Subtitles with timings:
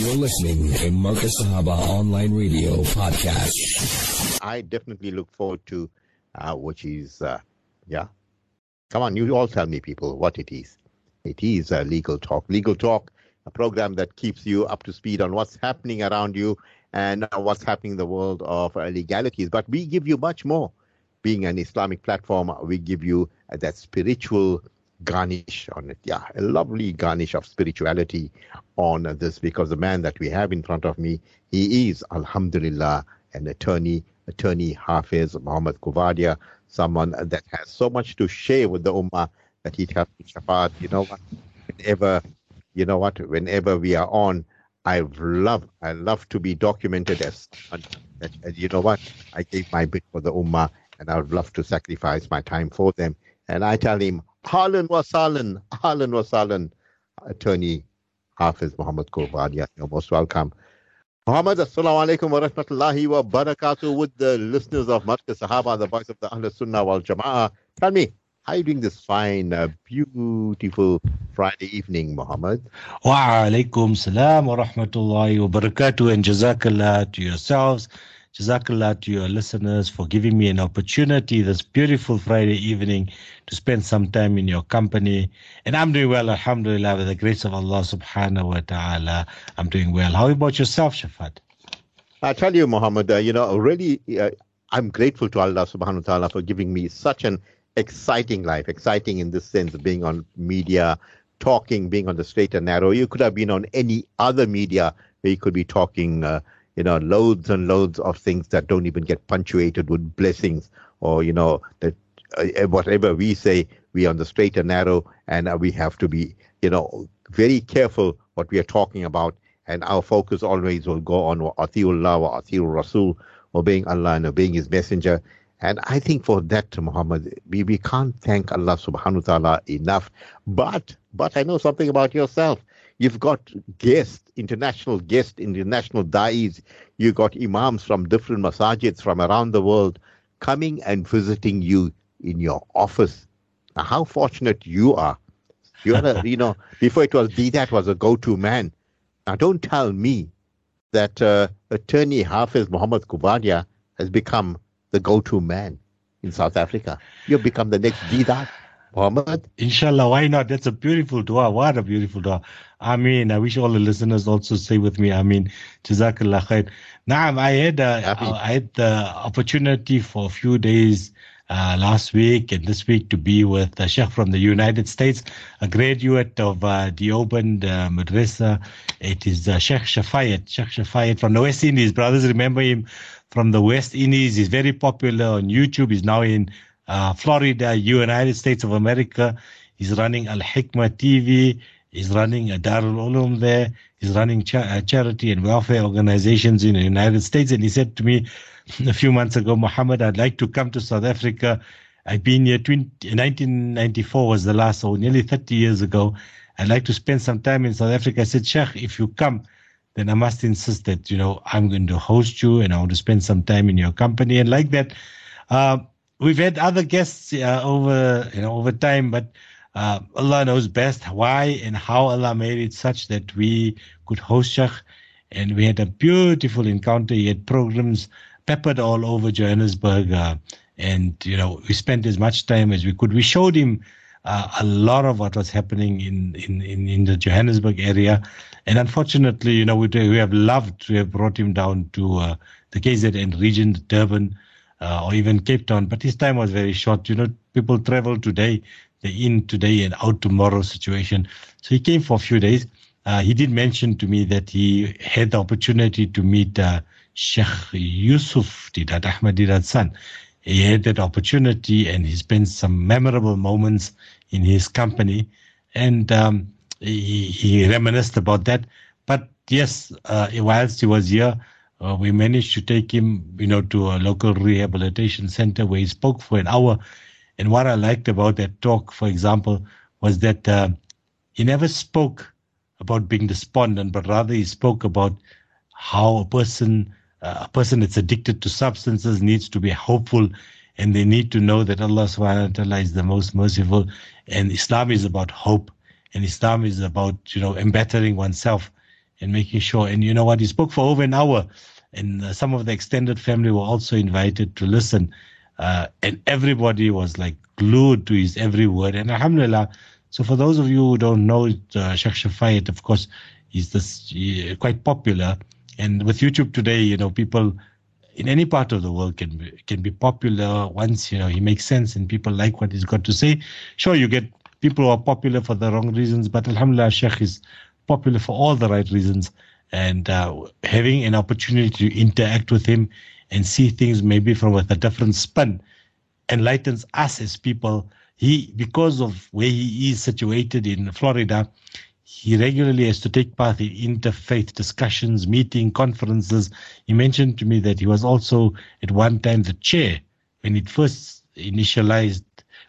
[0.00, 4.38] You're listening to Markaz Sahaba Online Radio Podcast.
[4.40, 5.90] I definitely look forward to,
[6.34, 7.38] uh, which is, uh,
[7.86, 8.06] yeah.
[8.88, 10.78] Come on, you all tell me, people, what it is.
[11.24, 12.46] It is uh, Legal Talk.
[12.48, 13.12] Legal Talk,
[13.44, 16.56] a program that keeps you up to speed on what's happening around you
[16.94, 19.50] and uh, what's happening in the world of uh, legalities.
[19.50, 20.72] But we give you much more.
[21.20, 24.62] Being an Islamic platform, we give you that spiritual
[25.04, 25.98] garnish on it.
[26.04, 28.30] Yeah, a lovely garnish of spirituality
[28.76, 33.04] on this because the man that we have in front of me, he is, Alhamdulillah,
[33.34, 36.36] an attorney, attorney Hafiz Muhammad Coovadia,
[36.68, 39.28] someone that has so much to share with the Ummah
[39.64, 41.20] that he tells me, Shafaat, you know what,
[41.66, 42.22] whenever,
[42.74, 44.44] you know what, whenever we are on,
[44.84, 47.48] I love, I love to be documented as,
[48.54, 49.00] you know what,
[49.32, 52.70] I gave my bit for the Ummah and I would love to sacrifice my time
[52.70, 53.16] for them.
[53.48, 56.70] And I tell him, Harlan Wasalan, Harlan Wasalan,
[57.26, 57.84] attorney
[58.38, 59.66] Hafiz Muhammad Coovadia.
[59.76, 60.52] You're most welcome.
[61.26, 66.08] Muhammad, assalamu alaikum wa rahmatullahi wa barakatuh with the listeners of Markaz Sahaba, the voice
[66.08, 67.50] of the Ahlul Sunnah wal Jama'ah.
[67.78, 71.00] Tell me, how are you doing this fine, uh, beautiful
[71.34, 72.64] Friday evening, Muhammad?
[73.04, 77.88] Wa alaikum salam wa rahmatullahi wa barakatuh and jazakallah to yourselves
[78.34, 83.10] Jazakallah to your listeners for giving me an opportunity this beautiful Friday evening
[83.48, 85.28] to spend some time in your company.
[85.66, 89.26] And I'm doing well, Alhamdulillah, with the grace of Allah subhanahu wa ta'ala.
[89.58, 90.12] I'm doing well.
[90.12, 91.38] How about yourself, Shafaat?
[92.22, 94.30] I tell you, Muhammad, uh, you know, really, uh,
[94.70, 97.42] I'm grateful to Allah subhanahu wa ta'ala for giving me such an
[97.74, 100.96] exciting life, exciting in this sense being on media,
[101.40, 102.92] talking, being on the straight and narrow.
[102.92, 106.22] You could have been on any other media where you could be talking.
[106.22, 106.38] Uh,
[106.76, 111.22] you know, loads and loads of things that don't even get punctuated with blessings or,
[111.22, 111.94] you know, that
[112.36, 115.98] uh, whatever we say, we are on the straight and narrow, and uh, we have
[115.98, 119.36] to be, you know, very careful what we are talking about.
[119.66, 123.18] And our focus always will go on Atiullah wa Atiul Rasul,
[123.54, 125.22] obeying Allah and obeying His Messenger.
[125.60, 130.10] And I think for that, Muhammad, we, we can't thank Allah subhanahu wa ta'ala enough.
[130.46, 132.60] But but I know something about yourself.
[133.00, 136.60] You've got guests, international guests, international da'is.
[136.98, 139.98] You've got imams from different masajids from around the world
[140.40, 143.26] coming and visiting you in your office.
[143.74, 145.16] Now, how fortunate you are.
[145.82, 148.70] You are, you know, before it was Deedat was a go-to man.
[149.26, 150.28] Now, don't tell me
[150.92, 153.64] that uh, attorney Hafiz Muhammad Coovadia
[153.96, 154.58] has become
[154.90, 155.78] the go-to man
[156.22, 156.98] in South Africa.
[157.26, 158.46] You've become the next Deedat.
[158.94, 159.48] Muhammad?
[159.58, 160.48] Inshallah, why not?
[160.48, 161.50] That's a beautiful dua.
[161.50, 162.40] What a beautiful dua.
[162.80, 165.50] I mean, I wish all the listeners also say with me, I mean,
[165.84, 166.68] Jazakallah khair.
[167.08, 171.12] Naam, I had, uh, I had the opportunity for a few days
[171.50, 175.22] uh, last week and this week to be with a Sheikh from the United States,
[175.60, 178.60] a graduate of uh, the Open uh, Madrasa.
[179.00, 181.92] It is uh, Sheikh Shafayat, Sheikh Shafayat from the West Indies.
[181.92, 182.86] Brothers remember him
[183.30, 184.36] from the West Indies.
[184.36, 185.90] He's very popular on YouTube.
[185.90, 186.50] He's now in
[186.90, 189.36] uh, Florida, United States of America.
[189.76, 191.60] He's running Al Hikmah TV.
[191.92, 193.70] He's running a Darul Ulum there.
[193.98, 197.52] He's running cha- uh, charity and welfare organizations in the United States.
[197.52, 198.26] And he said to me
[198.86, 201.60] a few months ago, Muhammad, I'd like to come to South Africa.
[202.06, 206.16] I've been here 20, 1994 was the last, so nearly 30 years ago.
[206.58, 208.22] I'd like to spend some time in South Africa.
[208.22, 209.44] I said, Sheikh, if you come,
[209.94, 212.90] then I must insist that, you know, I'm going to host you and I want
[212.90, 214.38] to spend some time in your company.
[214.38, 214.92] And like that,
[215.50, 215.78] uh,
[216.20, 219.32] we've had other guests uh, over you know over time, but
[219.74, 223.76] uh, Allah knows best why and how Allah made it such that we
[224.06, 224.72] could host Sheikh,
[225.32, 227.14] and we had a beautiful encounter.
[227.14, 228.08] He had programs
[228.46, 230.36] peppered all over Johannesburg, uh,
[230.78, 233.12] and you know we spent as much time as we could.
[233.12, 233.80] We showed him.
[234.26, 238.22] Uh, a lot of what was happening in, in, in, in, the Johannesburg area.
[238.66, 242.34] And unfortunately, you know, we, we have loved to have brought him down to uh,
[242.72, 244.36] the KZN region, Durban,
[244.80, 245.86] uh, or even Cape Town.
[245.86, 247.08] But his time was very short.
[247.08, 248.62] You know, people travel today,
[249.00, 251.28] they're in today and out tomorrow situation.
[251.62, 252.66] So he came for a few days.
[253.06, 256.80] Uh, he did mention to me that he had the opportunity to meet uh,
[257.14, 259.92] Sheikh Yusuf Deedat Ahmed Deedat's son.
[260.42, 263.92] He had that opportunity and he spent some memorable moments
[264.30, 265.28] in his company.
[265.74, 268.64] And um, he, he reminisced about that.
[269.06, 271.34] But yes, uh, whilst he was here,
[271.80, 275.86] uh, we managed to take him, you know, to a local rehabilitation center where he
[275.86, 276.78] spoke for an hour.
[277.38, 279.64] And what I liked about that talk, for example,
[280.00, 280.70] was that uh,
[281.32, 282.32] he never spoke
[282.80, 285.16] about being despondent, but rather he spoke about
[285.74, 290.28] how a person, uh, a person that's addicted to substances needs to be hopeful
[290.78, 293.86] and they need to know that Allah subhanahu wa ta'ala is the most merciful.
[294.28, 295.70] And Islam is about hope
[296.14, 298.70] and Islam is about, you know, embettering oneself
[299.20, 299.88] and making sure.
[299.88, 300.40] And you know what?
[300.40, 301.46] He spoke for over an hour,
[301.92, 305.12] and uh, some of the extended family were also invited to listen.
[305.58, 308.94] Uh, and everybody was like glued to his every word.
[308.94, 309.68] And alhamdulillah,
[310.10, 313.08] so for those of you who don't know uh, Sheikh Shafayat, of course,
[313.48, 314.12] he's this
[314.58, 315.36] quite popular.
[315.78, 317.54] And with YouTube today, you know, people
[318.14, 321.40] in any part of the world can be, can be popular once you know he
[321.40, 323.40] makes sense and people like what he's got to say.
[323.76, 324.24] Sure, you get
[324.60, 327.40] people who are popular for the wrong reasons, but Alhamdulillah, Sheikh is
[327.86, 329.30] popular for all the right reasons.
[329.72, 332.88] And uh, having an opportunity to interact with him
[333.30, 335.62] and see things maybe from a different spin
[336.28, 337.88] enlightens us as people.
[338.16, 341.48] He, because of where he is situated in Florida,
[342.02, 346.50] he regularly has to take part in interfaith discussions, meeting, conferences.
[346.86, 348.52] He mentioned to me that he was also
[348.82, 350.00] at one time the chair
[350.40, 352.24] when it first initialized,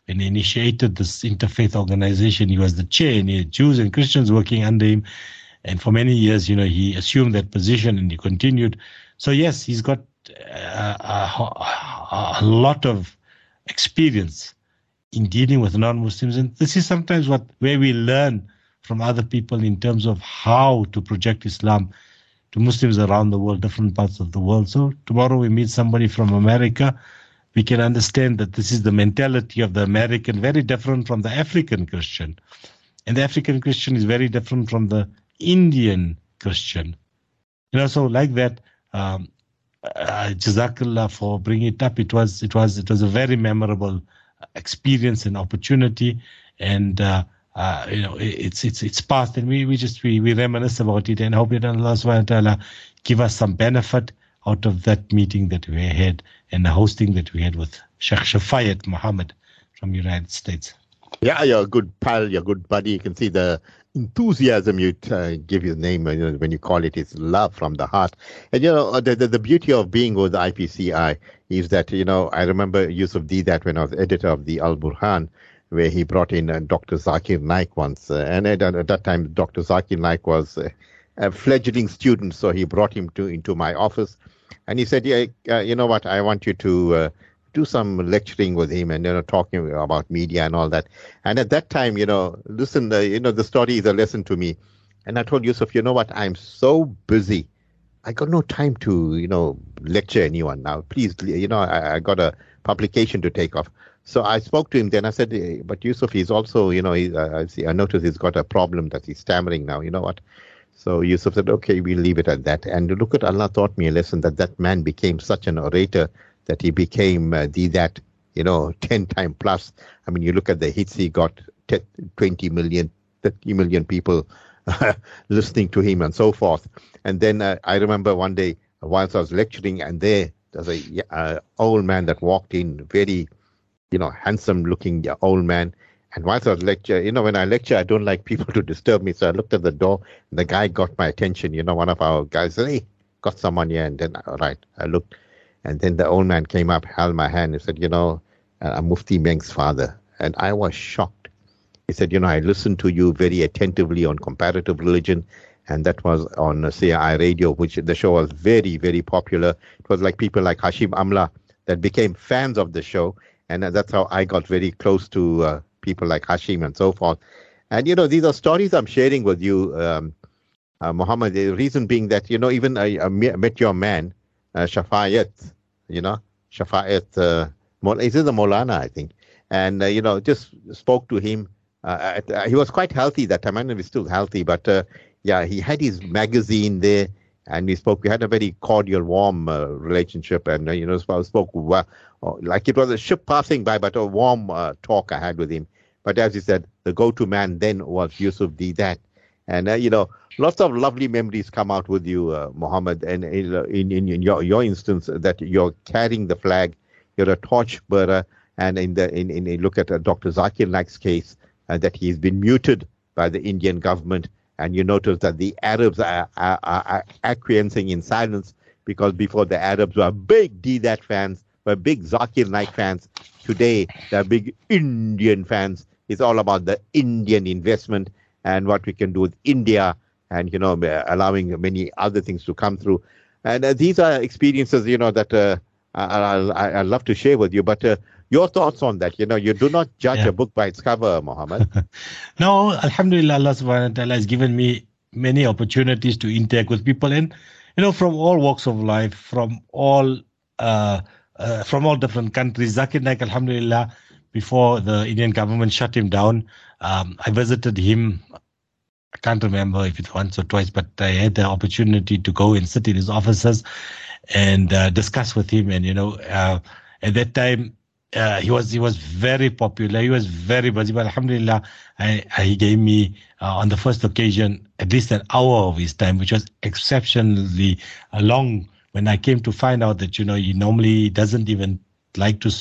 [0.05, 2.49] when he initiated this interfaith organization.
[2.49, 5.03] He was the chair, and he had Jews and Christians working under him.
[5.63, 8.77] And for many years, you know, he assumed that position and he continued.
[9.17, 9.99] So yes, he's got
[10.51, 13.15] uh, a, a lot of
[13.67, 14.53] experience
[15.11, 18.47] in dealing with non-Muslims, and this is sometimes what where we learn
[18.81, 21.91] from other people in terms of how to project Islam
[22.51, 24.69] to Muslims around the world, different parts of the world.
[24.69, 26.99] So tomorrow we meet somebody from America,
[27.55, 31.29] we can understand that this is the mentality of the American, very different from the
[31.29, 32.39] African Christian.
[33.05, 35.07] And the African Christian is very different from the
[35.41, 36.95] Indian Christian.
[37.71, 38.61] You know, so like that,
[38.93, 39.29] um,
[39.95, 41.99] uh, Jazakallah for bringing it up.
[41.99, 44.01] It was, it was, it was a very memorable
[44.55, 46.21] experience and opportunity.
[46.59, 47.23] And, uh,
[47.55, 51.09] uh, you know, it's it's it's past, and we, we just we, we reminisce about
[51.09, 52.63] it, and hope that Allah Subhanahu wa Taala
[53.03, 54.13] give us some benefit
[54.47, 58.19] out of that meeting that we had and the hosting that we had with Sheikh
[58.19, 59.33] Shafayat Muhammad
[59.73, 60.73] from United States.
[61.21, 62.91] Yeah, you're a good pal, you're a good buddy.
[62.91, 63.61] You can see the
[63.93, 67.73] enthusiasm you uh, give your name you know, when you call it is love from
[67.73, 68.15] the heart.
[68.51, 71.17] And you know the, the, the beauty of being with IPCI
[71.49, 74.77] is that you know I remember Yusuf that when I was editor of the Al
[74.77, 75.27] Burhan
[75.69, 76.97] where he brought in uh, Dr.
[76.97, 78.11] Zakir Naik once.
[78.11, 79.61] Uh, and at, at, that time, Dr.
[79.61, 80.67] Zakir Naik was uh,
[81.15, 84.17] a fledgling student, so he brought him to into my office,
[84.67, 86.05] and he said, "Yeah, uh, you know what?
[86.05, 87.11] I want you to."
[87.55, 90.87] Uh, do some lecturing with him and you know talking about media and all that
[91.25, 94.37] and at that time you know listen you know the story is a lesson to
[94.37, 94.57] me
[95.05, 97.47] and i told yusuf you know what i'm so busy
[98.05, 101.99] i got no time to you know lecture anyone now please you know i, I
[101.99, 102.33] got a
[102.63, 103.69] publication to take off
[104.03, 105.05] so I spoke to him then.
[105.05, 108.03] I said, eh, but Yusuf, he's also, you know, he, uh, I see, I noticed
[108.03, 109.81] he's got a problem that he's stammering now.
[109.81, 110.21] You know what?
[110.73, 112.65] So Yusuf said, okay, we'll leave it at that.
[112.65, 116.09] And look at Allah taught me a lesson that that man became such an orator
[116.45, 117.99] that he became uh, the that,
[118.33, 119.71] you know, 10 time plus.
[120.07, 121.39] I mean, you look at the hits he got,
[122.17, 122.91] 20 million,
[123.23, 124.27] 30 million people
[125.29, 126.67] listening to him and so forth.
[127.05, 131.01] And then uh, I remember one day, whilst I was lecturing, and there, there's a
[131.15, 133.27] uh, old man that walked in, very
[133.91, 135.73] you know, handsome looking old man.
[136.15, 138.61] And whilst I was lecture, you know, when I lecture, I don't like people to
[138.61, 139.13] disturb me.
[139.13, 141.53] So I looked at the door and the guy got my attention.
[141.53, 142.85] You know, one of our guys said, Hey,
[143.21, 143.85] got someone here.
[143.85, 145.15] And then, all right, I looked.
[145.63, 148.21] And then the old man came up, held my hand, and said, You know,
[148.61, 149.99] uh, I'm Mufti Menk's father.
[150.19, 151.29] And I was shocked.
[151.87, 155.25] He said, You know, I listened to you very attentively on comparative religion.
[155.67, 159.49] And that was on CI radio, which the show was very, very popular.
[159.79, 161.29] It was like people like Hashim Amla
[161.65, 163.15] that became fans of the show
[163.51, 167.17] and that's how I got very close to uh, people like Hashim and so forth.
[167.69, 170.13] And you know, these are stories I'm sharing with you, um,
[170.79, 171.33] uh, Muhammad.
[171.33, 174.20] The reason being that you know, even I, I met your man, uh,
[174.59, 175.53] Shafayat.
[175.87, 176.19] You know,
[176.51, 177.17] Shafayat.
[177.17, 177.49] Uh,
[177.99, 178.79] is it the Molana?
[178.79, 179.11] I think.
[179.49, 181.49] And uh, you know, just spoke to him.
[181.83, 183.57] Uh, uh, he was quite healthy that time.
[183.57, 184.83] I know he's still healthy, but uh,
[185.23, 187.07] yeah, he had his magazine there
[187.47, 188.03] and we spoke.
[188.03, 191.87] We had a very cordial, warm uh, relationship, and uh, you know, spoke well,
[192.41, 195.51] like it was a ship passing by, but a warm uh, talk I had with
[195.51, 195.67] him.
[196.03, 198.97] But as you said, the go-to man then was Yusuf Deedat,
[199.47, 203.03] and uh, you know, lots of lovely memories come out with you, uh, Muhammad.
[203.03, 206.75] And in, in, in your your instance, that you're carrying the flag,
[207.17, 208.25] you're a torch bearer,
[208.57, 210.29] and in the in, in, look at uh, Dr.
[210.29, 214.27] Zakir Naik's case, that he's been muted by the Indian government
[214.61, 218.53] and you notice that the Arabs are, are, are acquiescing in silence
[218.85, 223.09] because before the Arabs were big Deedat fans, were big Zakir Naik fans.
[223.43, 225.87] Today, they're big Indian fans.
[226.09, 228.11] It's all about the Indian investment
[228.43, 229.95] and what we can do with India
[230.31, 230.73] and, you know,
[231.07, 233.03] allowing many other things to come through.
[233.43, 235.57] And uh, these are experiences, you know, that uh,
[235.93, 237.61] I, I, I love to share with you.
[237.61, 237.97] But uh,
[238.31, 239.19] your thoughts on that?
[239.19, 240.29] You know, you do not judge yeah.
[240.29, 241.69] a book by its cover, Muhammad.
[242.39, 247.11] no, Alhamdulillah, Allah subhanahu wa ta'ala has given me many opportunities to interact with people
[247.11, 247.33] and
[247.75, 250.17] you know from all walks of life, from all
[250.59, 251.01] uh,
[251.35, 252.77] uh, from all different countries.
[252.77, 253.93] Zakir Naik, Alhamdulillah,
[254.31, 256.47] before the Indian government shut him down,
[256.79, 258.23] um, I visited him.
[259.13, 262.53] I can't remember if it's once or twice, but I had the opportunity to go
[262.53, 263.63] and sit in his offices
[264.33, 265.69] and uh, discuss with him.
[265.69, 266.59] And you know, uh,
[267.01, 267.75] at that time,
[268.15, 270.01] uh, he was he was very popular.
[270.01, 271.61] He was very busy, but Alhamdulillah,
[271.99, 275.77] I, I, he gave me uh, on the first occasion at least an hour of
[275.77, 277.77] his time, which was exceptionally
[278.19, 278.67] long.
[278.93, 281.79] When I came to find out that you know he normally doesn't even
[282.17, 282.51] like to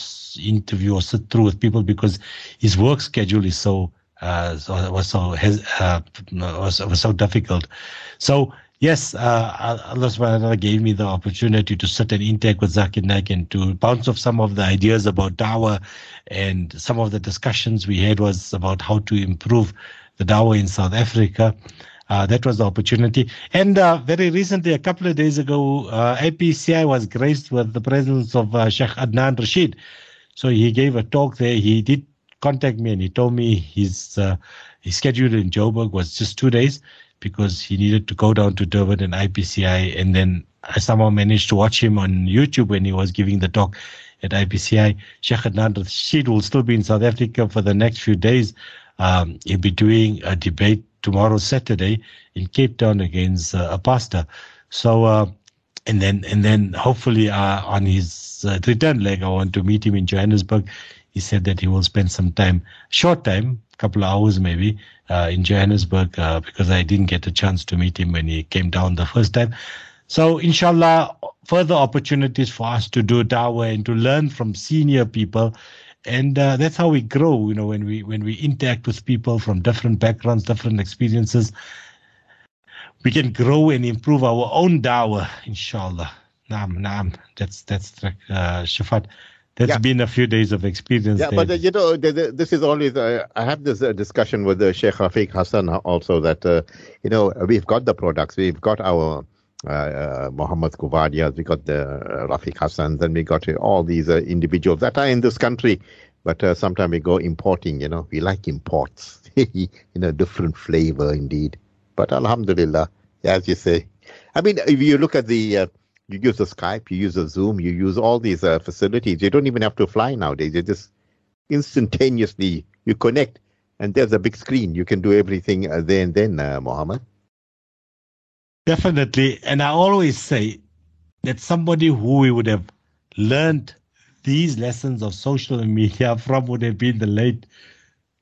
[0.41, 2.19] interview or sit through with people because
[2.59, 3.91] his work schedule is so
[4.21, 6.01] uh, so was so has, uh,
[6.33, 7.67] was, was so difficult.
[8.19, 13.05] So yes, uh, Allah subhanahu gave me the opportunity to sit and interact with Zakir
[13.05, 15.81] Naik and to bounce off some of the ideas about dawah
[16.29, 19.73] and some of the discussions we had was about how to improve
[20.17, 21.55] the dawah in South Africa.
[22.11, 23.31] Uh, that was the opportunity.
[23.53, 27.81] And uh, very recently, a couple of days ago, uh, IPCI was graced with the
[27.81, 29.77] presence of uh, Sheikh Adnan Rashid.
[30.35, 31.55] So he gave a talk there.
[31.55, 32.05] He did
[32.41, 34.37] contact me and he told me his, uh,
[34.81, 36.81] his schedule in Joburg was just two days
[37.21, 39.99] because he needed to go down to Durban and IPCI.
[40.01, 43.49] And then I somehow managed to watch him on YouTube when he was giving the
[43.49, 43.77] talk
[44.23, 44.97] at IPCI.
[45.21, 48.55] Sheikh Adnan Rashid will still be in South Africa for the next few days.
[48.99, 52.03] Um, he'll be doing a debate tomorrow, Saturday,
[52.35, 54.27] in Cape Town against uh, a pastor.
[54.71, 55.27] So, uh,
[55.87, 59.85] and then and then hopefully uh, on his uh, return leg, I want to meet
[59.85, 60.69] him in Johannesburg.
[61.11, 65.31] He said that he will spend some time, short time, couple of hours maybe, uh,
[65.33, 68.71] in Johannesburg uh, because I didn't get a chance to meet him when he came
[68.71, 69.55] down the first time.
[70.07, 75.55] So, inshallah, further opportunities for us to do dawah and to learn from senior people.
[76.05, 79.39] And uh, that's how we grow, you know, when we when we interact with people
[79.39, 81.53] from different backgrounds, different experiences,
[83.05, 86.11] we can grow and improve our own dawah, inshallah.
[86.51, 87.15] Naam, naam.
[87.37, 88.11] That's that's uh,
[88.65, 89.07] Shafaat.
[89.61, 89.77] It's yeah.
[89.77, 91.21] been a few days of experience.
[91.21, 92.97] Yeah, but uh, you know, this is always.
[92.97, 96.63] Uh, I have this uh, discussion with uh, Sheikh Rafiq Hassan also that uh,
[97.03, 99.23] you know we've got the products, we've got our
[99.67, 104.81] uh, Muhammad Coovadias, we got the uh, Rafiq Hassan, then we got all these individuals
[104.81, 105.79] that are in this country,
[106.25, 107.83] but sometimes we go importing.
[107.83, 109.21] You know, we like imports.
[109.37, 111.59] you know, different flavor indeed.
[111.97, 112.89] But Alhamdulillah,
[113.25, 113.89] as you say,
[114.35, 115.69] I mean, if you look at the
[116.13, 119.23] you use the Skype, you use the Zoom, you use all these uh, facilities.
[119.23, 120.55] You don't even have to fly nowadays.
[120.55, 120.91] You just
[121.49, 123.39] instantaneously you connect,
[123.79, 124.75] and there's a big screen.
[124.75, 127.01] You can do everything uh, there and then, uh, Mohammed.
[128.67, 130.61] Definitely, and I always say
[131.23, 132.65] that somebody who we would have
[133.17, 133.75] learned
[134.25, 137.47] these lessons of social media from would have been the late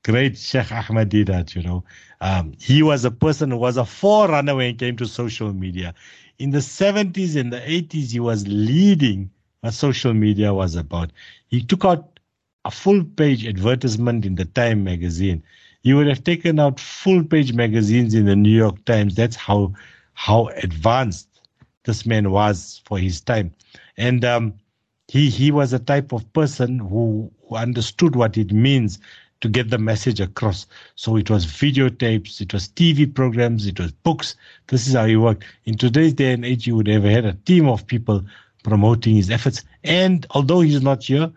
[0.09, 1.83] great Sheikh Ahmed Deedat, you know.
[2.21, 5.93] Um, he was a person who was a forerunner when it came to social media
[6.39, 9.29] in the 70s and the 80s, he was leading
[9.61, 11.11] what social media was about.
[11.47, 12.19] He took out
[12.65, 15.43] a full page advertisement in the Time magazine.
[15.81, 19.15] He would have taken out full page magazines in the New York Times.
[19.15, 19.73] That's how
[20.13, 21.41] how advanced
[21.83, 23.53] this man was for his time.
[23.97, 24.53] And um,
[25.07, 28.99] he he was a type of person who, who understood what it means
[29.41, 30.67] to get the message across.
[30.95, 34.35] So it was videotapes, it was TV programs, it was books.
[34.67, 35.43] This is how he worked.
[35.65, 38.23] In today's day and age, you would have had a team of people
[38.63, 39.63] promoting his efforts.
[39.83, 41.31] And although he's not here,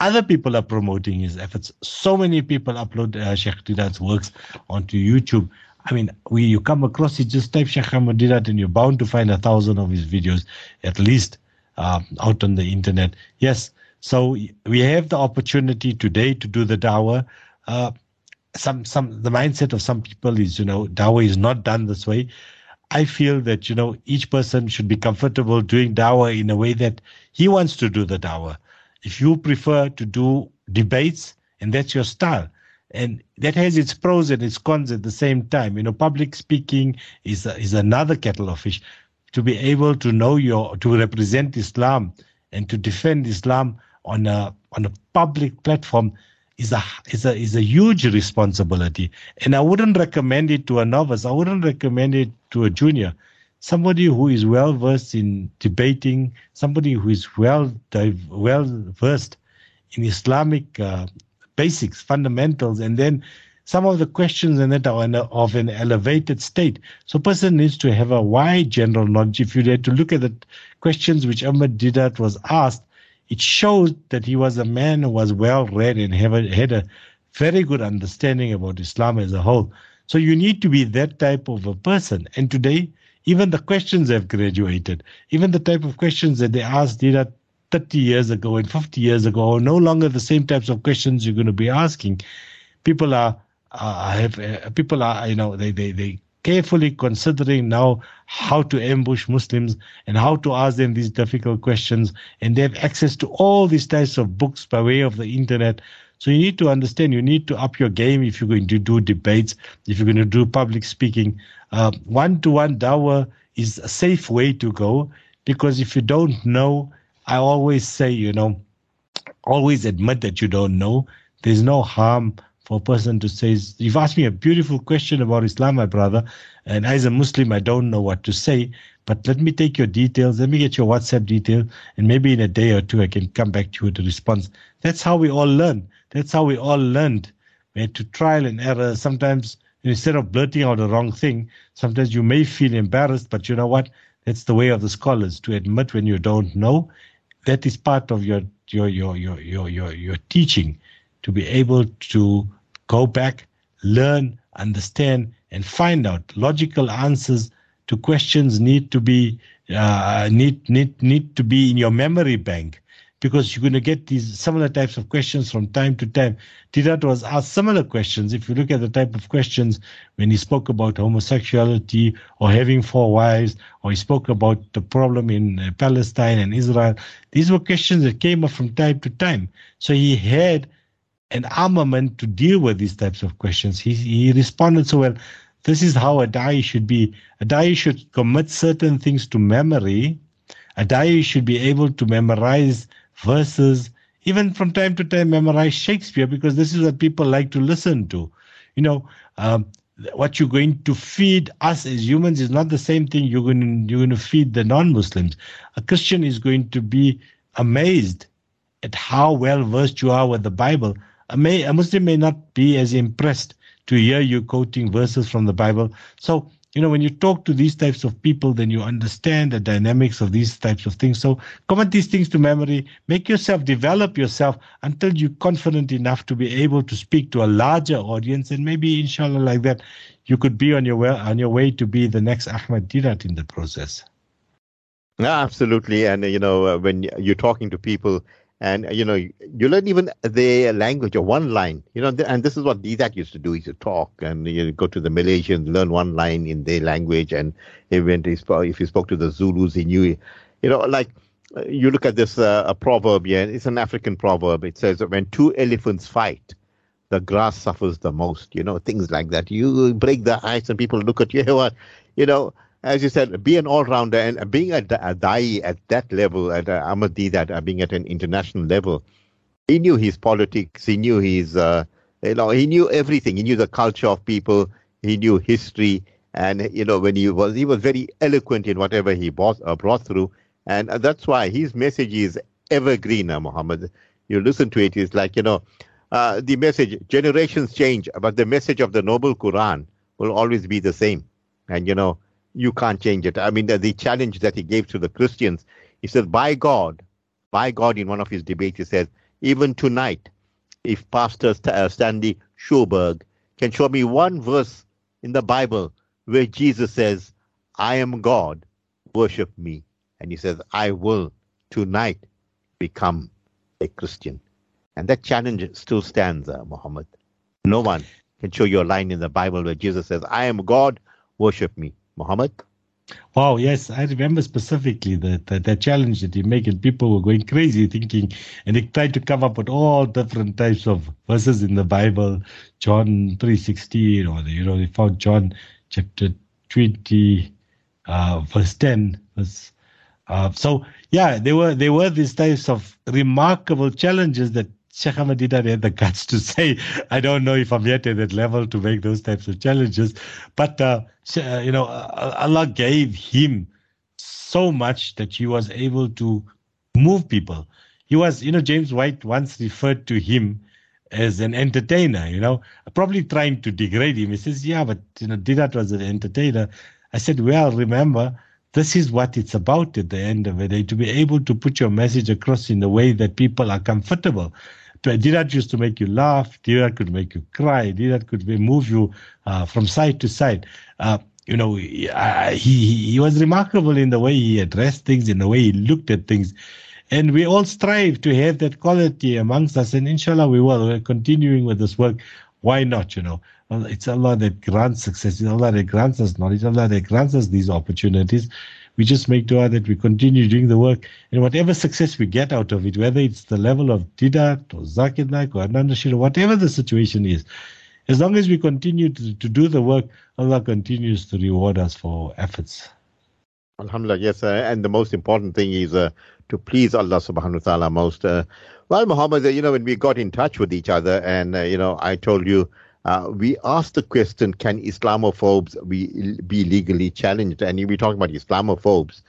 [0.00, 1.72] other people are promoting his efforts.
[1.82, 4.32] So many people upload uh, Sheikh Deedat's works
[4.68, 5.48] onto YouTube.
[5.84, 9.06] I mean, we you come across it, just type Sheikh Deedat and you're bound to
[9.06, 10.44] find a thousand of his videos
[10.84, 11.38] at least
[11.76, 13.14] uh, out on the internet.
[13.38, 13.70] Yes,
[14.02, 17.24] so we have the opportunity today to do the dawah.
[17.68, 17.92] Uh,
[18.56, 22.04] some some the mindset of some people is you know dawah is not done this
[22.04, 22.26] way.
[22.90, 26.72] I feel that you know each person should be comfortable doing dawah in a way
[26.74, 28.56] that he wants to do the dawah.
[29.04, 32.48] If you prefer to do debates and that's your style,
[32.90, 35.76] and that has its pros and its cons at the same time.
[35.76, 38.82] You know, public speaking is is another kettle of fish.
[39.30, 42.12] To be able to know your to represent Islam
[42.50, 46.12] and to defend Islam on a on a public platform
[46.58, 49.10] is a is a is a huge responsibility.
[49.44, 51.24] And I wouldn't recommend it to a novice.
[51.24, 53.14] I wouldn't recommend it to a junior.
[53.60, 57.72] Somebody who is well versed in debating, somebody who is well
[58.30, 58.64] well
[59.00, 59.36] versed
[59.92, 61.06] in Islamic uh,
[61.56, 63.22] basics, fundamentals, and then
[63.64, 66.80] some of the questions in it are of an elevated state.
[67.06, 69.40] So, person needs to have a wide general knowledge.
[69.40, 70.34] If you had to look at the
[70.80, 72.82] questions which Ahmed Deedat was asked,
[73.32, 76.84] it showed that he was a man who was well read and had a
[77.32, 79.72] very good understanding about Islam as a whole.
[80.06, 82.28] So you need to be that type of a person.
[82.36, 82.90] And today,
[83.24, 85.02] even the questions have graduated.
[85.30, 87.32] Even the type of questions that they asked Deedat
[87.70, 91.24] 30 years ago and 50 years ago are no longer the same types of questions
[91.24, 92.20] you're going to be asking.
[92.84, 93.34] People are,
[93.70, 98.82] uh, have, uh, people are, you know, they, they, they carefully considering now how to
[98.82, 102.12] ambush Muslims and how to ask them these difficult questions.
[102.40, 105.80] And they have access to all these types of books by way of the internet.
[106.18, 108.78] So you need to understand, you need to up your game if you're going to
[108.78, 109.54] do debates,
[109.86, 111.38] if you're going to do public speaking.
[111.70, 115.10] Uh, one to one dawah is a safe way to go
[115.44, 116.92] because if you don't know,
[117.26, 118.60] I always say, you know,
[119.44, 121.06] always admit that you don't know.
[121.42, 122.34] There's no harm
[122.64, 126.24] for a person to say, You've asked me a beautiful question about Islam, my brother,
[126.66, 128.70] and as a Muslim, I don't know what to say.
[129.04, 130.38] But let me take your details.
[130.38, 131.64] Let me get your WhatsApp detail,
[131.96, 134.02] and maybe in a day or two, I can come back to you with a
[134.04, 134.48] response.
[134.80, 135.88] That's how we all learn.
[136.10, 137.32] That's how we all learned.
[137.74, 138.94] We had to trial and error.
[138.94, 143.56] Sometimes, instead of blurting out the wrong thing, sometimes you may feel embarrassed, but you
[143.56, 143.90] know what?
[144.24, 146.88] That's the way of the scholars to admit when you don't know.
[147.46, 150.78] That is part of your your your your your your, your teaching
[151.22, 152.46] to be able to
[152.88, 153.46] go back,
[153.82, 157.50] learn, understand, and find out logical answers
[157.86, 159.38] to questions need to be
[159.70, 162.82] uh, need need need to be in your memory bank
[163.22, 166.36] because you're going to get these similar types of questions from time to time.
[166.72, 168.32] Deedat was asked similar questions.
[168.32, 169.78] If you look at the type of questions
[170.16, 175.30] when he spoke about homosexuality or having four wives, or he spoke about the problem
[175.30, 176.96] in uh, Palestine and Israel,
[177.30, 179.48] these were questions that came up from time to time.
[179.78, 180.66] So he had
[181.32, 183.80] an armament to deal with these types of questions.
[183.80, 185.14] He, he responded so well.
[185.64, 187.14] This is how a da'i should be.
[187.40, 190.18] A da'i should commit certain things to memory.
[190.76, 192.86] A da'i should be able to memorize
[193.16, 193.90] verses,
[194.24, 198.08] even from time to time memorize Shakespeare, because this is what people like to listen
[198.08, 198.30] to.
[198.76, 199.08] You know,
[199.38, 199.66] um,
[200.14, 203.86] what you're going to feed us as humans is not the same thing you're going
[203.86, 205.36] to, you're going to feed the non-Muslims.
[205.76, 207.20] A Christian is going to be
[207.56, 208.26] amazed
[208.82, 210.96] at how well versed you are with the Bible
[211.30, 213.54] a, may, a Muslim may not be as impressed
[213.86, 215.92] to hear you quoting verses from the Bible.
[216.20, 219.60] So, you know, when you talk to these types of people, then you understand the
[219.60, 221.20] dynamics of these types of things.
[221.20, 226.36] So commit these things to memory, make yourself develop yourself until you're confident enough to
[226.36, 228.50] be able to speak to a larger audience.
[228.50, 229.82] And maybe inshallah like that,
[230.26, 233.26] you could be on your way on your way to be the next Ahmad Deedat
[233.26, 234.04] in the process.
[235.18, 236.06] Yeah, absolutely.
[236.06, 238.24] And you know, uh, when you're talking to people
[238.62, 242.56] and you know you learn even their language or one line you know and this
[242.56, 243.54] is what Deedat used to do.
[243.54, 246.80] Is to talk and you know, go to the Malaysians learn one line in their
[246.80, 247.32] language.
[247.32, 247.52] And
[247.90, 250.16] even if he spoke to the Zulus he knew
[250.62, 251.08] you know like
[251.56, 254.64] uh, you look at this uh, a proverb yeah it's an African proverb.
[254.64, 256.54] It says that when two elephants fight
[257.08, 259.50] the grass suffers the most you know things like that.
[259.50, 261.42] You break the ice and people look at you
[262.16, 266.10] you know as you said, be an all-rounder and being a, a da'i at that
[266.12, 269.04] level, at uh, Ahmad Deedat, uh, being at an international level,
[269.68, 271.84] he knew his politics, he knew his, uh,
[272.22, 273.36] you know, he knew everything.
[273.36, 274.68] He knew the culture of people,
[275.02, 276.02] he knew history,
[276.34, 279.76] and you know, when he was, he was very eloquent in whatever he brought, uh,
[279.76, 280.30] brought through,
[280.66, 282.38] and uh, that's why his message is
[282.70, 283.90] evergreen, uh, Muhammad.
[284.28, 285.62] You listen to it, it's like you know,
[286.10, 286.98] uh, the message.
[287.08, 289.86] Generations change, but the message of the noble Quran
[290.18, 291.24] will always be the same,
[291.68, 292.18] and you know
[292.54, 293.38] you can't change it.
[293.38, 295.64] I mean, the, the, challenge that he gave to the Christians,
[296.00, 297.02] he says, by God,
[297.50, 299.08] by God, in one of his debates, he says,
[299.40, 300.28] even tonight,
[300.84, 303.22] if Pastor St- uh, Stanley Sjoberg
[303.58, 304.84] can show me one verse
[305.22, 305.92] in the Bible
[306.24, 307.32] where Jesus says,
[307.76, 308.64] I am God,
[309.14, 309.84] worship me.
[310.20, 311.32] And he says, I will
[311.70, 312.18] tonight
[312.78, 313.30] become
[313.80, 314.40] a Christian.
[314.96, 317.06] And that challenge still stands, uh, Muhammad.
[317.64, 318.04] No one
[318.40, 321.00] can show you a line in the Bible where Jesus says, I am God,
[321.38, 321.94] worship me.
[322.16, 322.52] Muhammad?
[323.34, 327.20] Wow, yes, I remember specifically that, that that challenge that you make, and people were
[327.20, 328.32] going crazy thinking,
[328.64, 332.40] and they tried to come up with all different types of verses in the Bible,
[332.78, 335.54] John three sixteen, or you know they found John
[335.90, 336.28] chapter
[336.68, 337.52] twenty,
[338.06, 339.18] uh, verse ten.
[339.36, 339.72] Verse,
[340.28, 345.38] uh, so yeah, there were there were these types of remarkable challenges that Sheikh Ahmed
[345.38, 346.78] Deedat had the guts to say,
[347.10, 350.14] I don't know if I'm yet at that level to make those types of challenges.
[350.54, 351.00] But, uh,
[351.36, 353.66] uh you know, uh, Allah gave him
[354.18, 356.42] so much that he was able to
[356.94, 357.66] move people.
[358.04, 360.60] He was, you know, James White once referred to him
[361.10, 362.60] as an entertainer, you know,
[362.92, 364.30] probably trying to degrade him.
[364.30, 366.68] He says, yeah, but, you know, Deedat was an entertainer.
[367.14, 368.38] I said, well, remember,
[368.74, 371.54] this is what it's about at the end of the day to be able to
[371.54, 374.52] put your message across in a way that people are comfortable
[375.02, 376.60] Deedat used to make you laugh.
[376.62, 377.92] Deedat could make you cry.
[377.92, 379.12] Deedat could move you
[379.46, 380.66] uh, from side to side.
[381.00, 382.08] Uh, you know, he,
[382.56, 386.28] he was remarkable in the way he addressed things, in the way he looked at
[386.28, 386.54] things.
[387.10, 389.92] And we all strive to have that quality amongst us.
[389.92, 390.86] And inshallah, we will.
[390.86, 392.16] We're continuing with this work.
[392.60, 393.16] Why not?
[393.16, 395.40] You know, it's Allah that grants success.
[395.40, 396.56] It's Allah that grants us knowledge.
[396.56, 398.48] It's Allah that grants us these opportunities.
[398.96, 401.08] We just make dua that we continue doing the work.
[401.30, 404.82] And whatever success we get out of it, whether it's the level of Deedat or
[404.82, 407.44] Zakir Naik or Adnan Rashid, whatever the situation is,
[408.08, 410.04] as long as we continue to, to do the work,
[410.36, 412.88] Allah continues to reward us for our efforts.
[413.80, 414.42] Alhamdulillah, yes.
[414.42, 416.10] Uh, and the most important thing is uh,
[416.48, 418.24] to please Allah subhanahu wa ta'ala most.
[418.24, 418.44] Uh,
[418.88, 421.62] well, Muhammad, uh, you know, when we got in touch with each other, and, uh,
[421.62, 422.68] you know, I told you,
[423.04, 427.62] uh, we asked the question can Islamophobes be, be legally challenged?
[427.62, 429.22] And we talk about Islamophobes.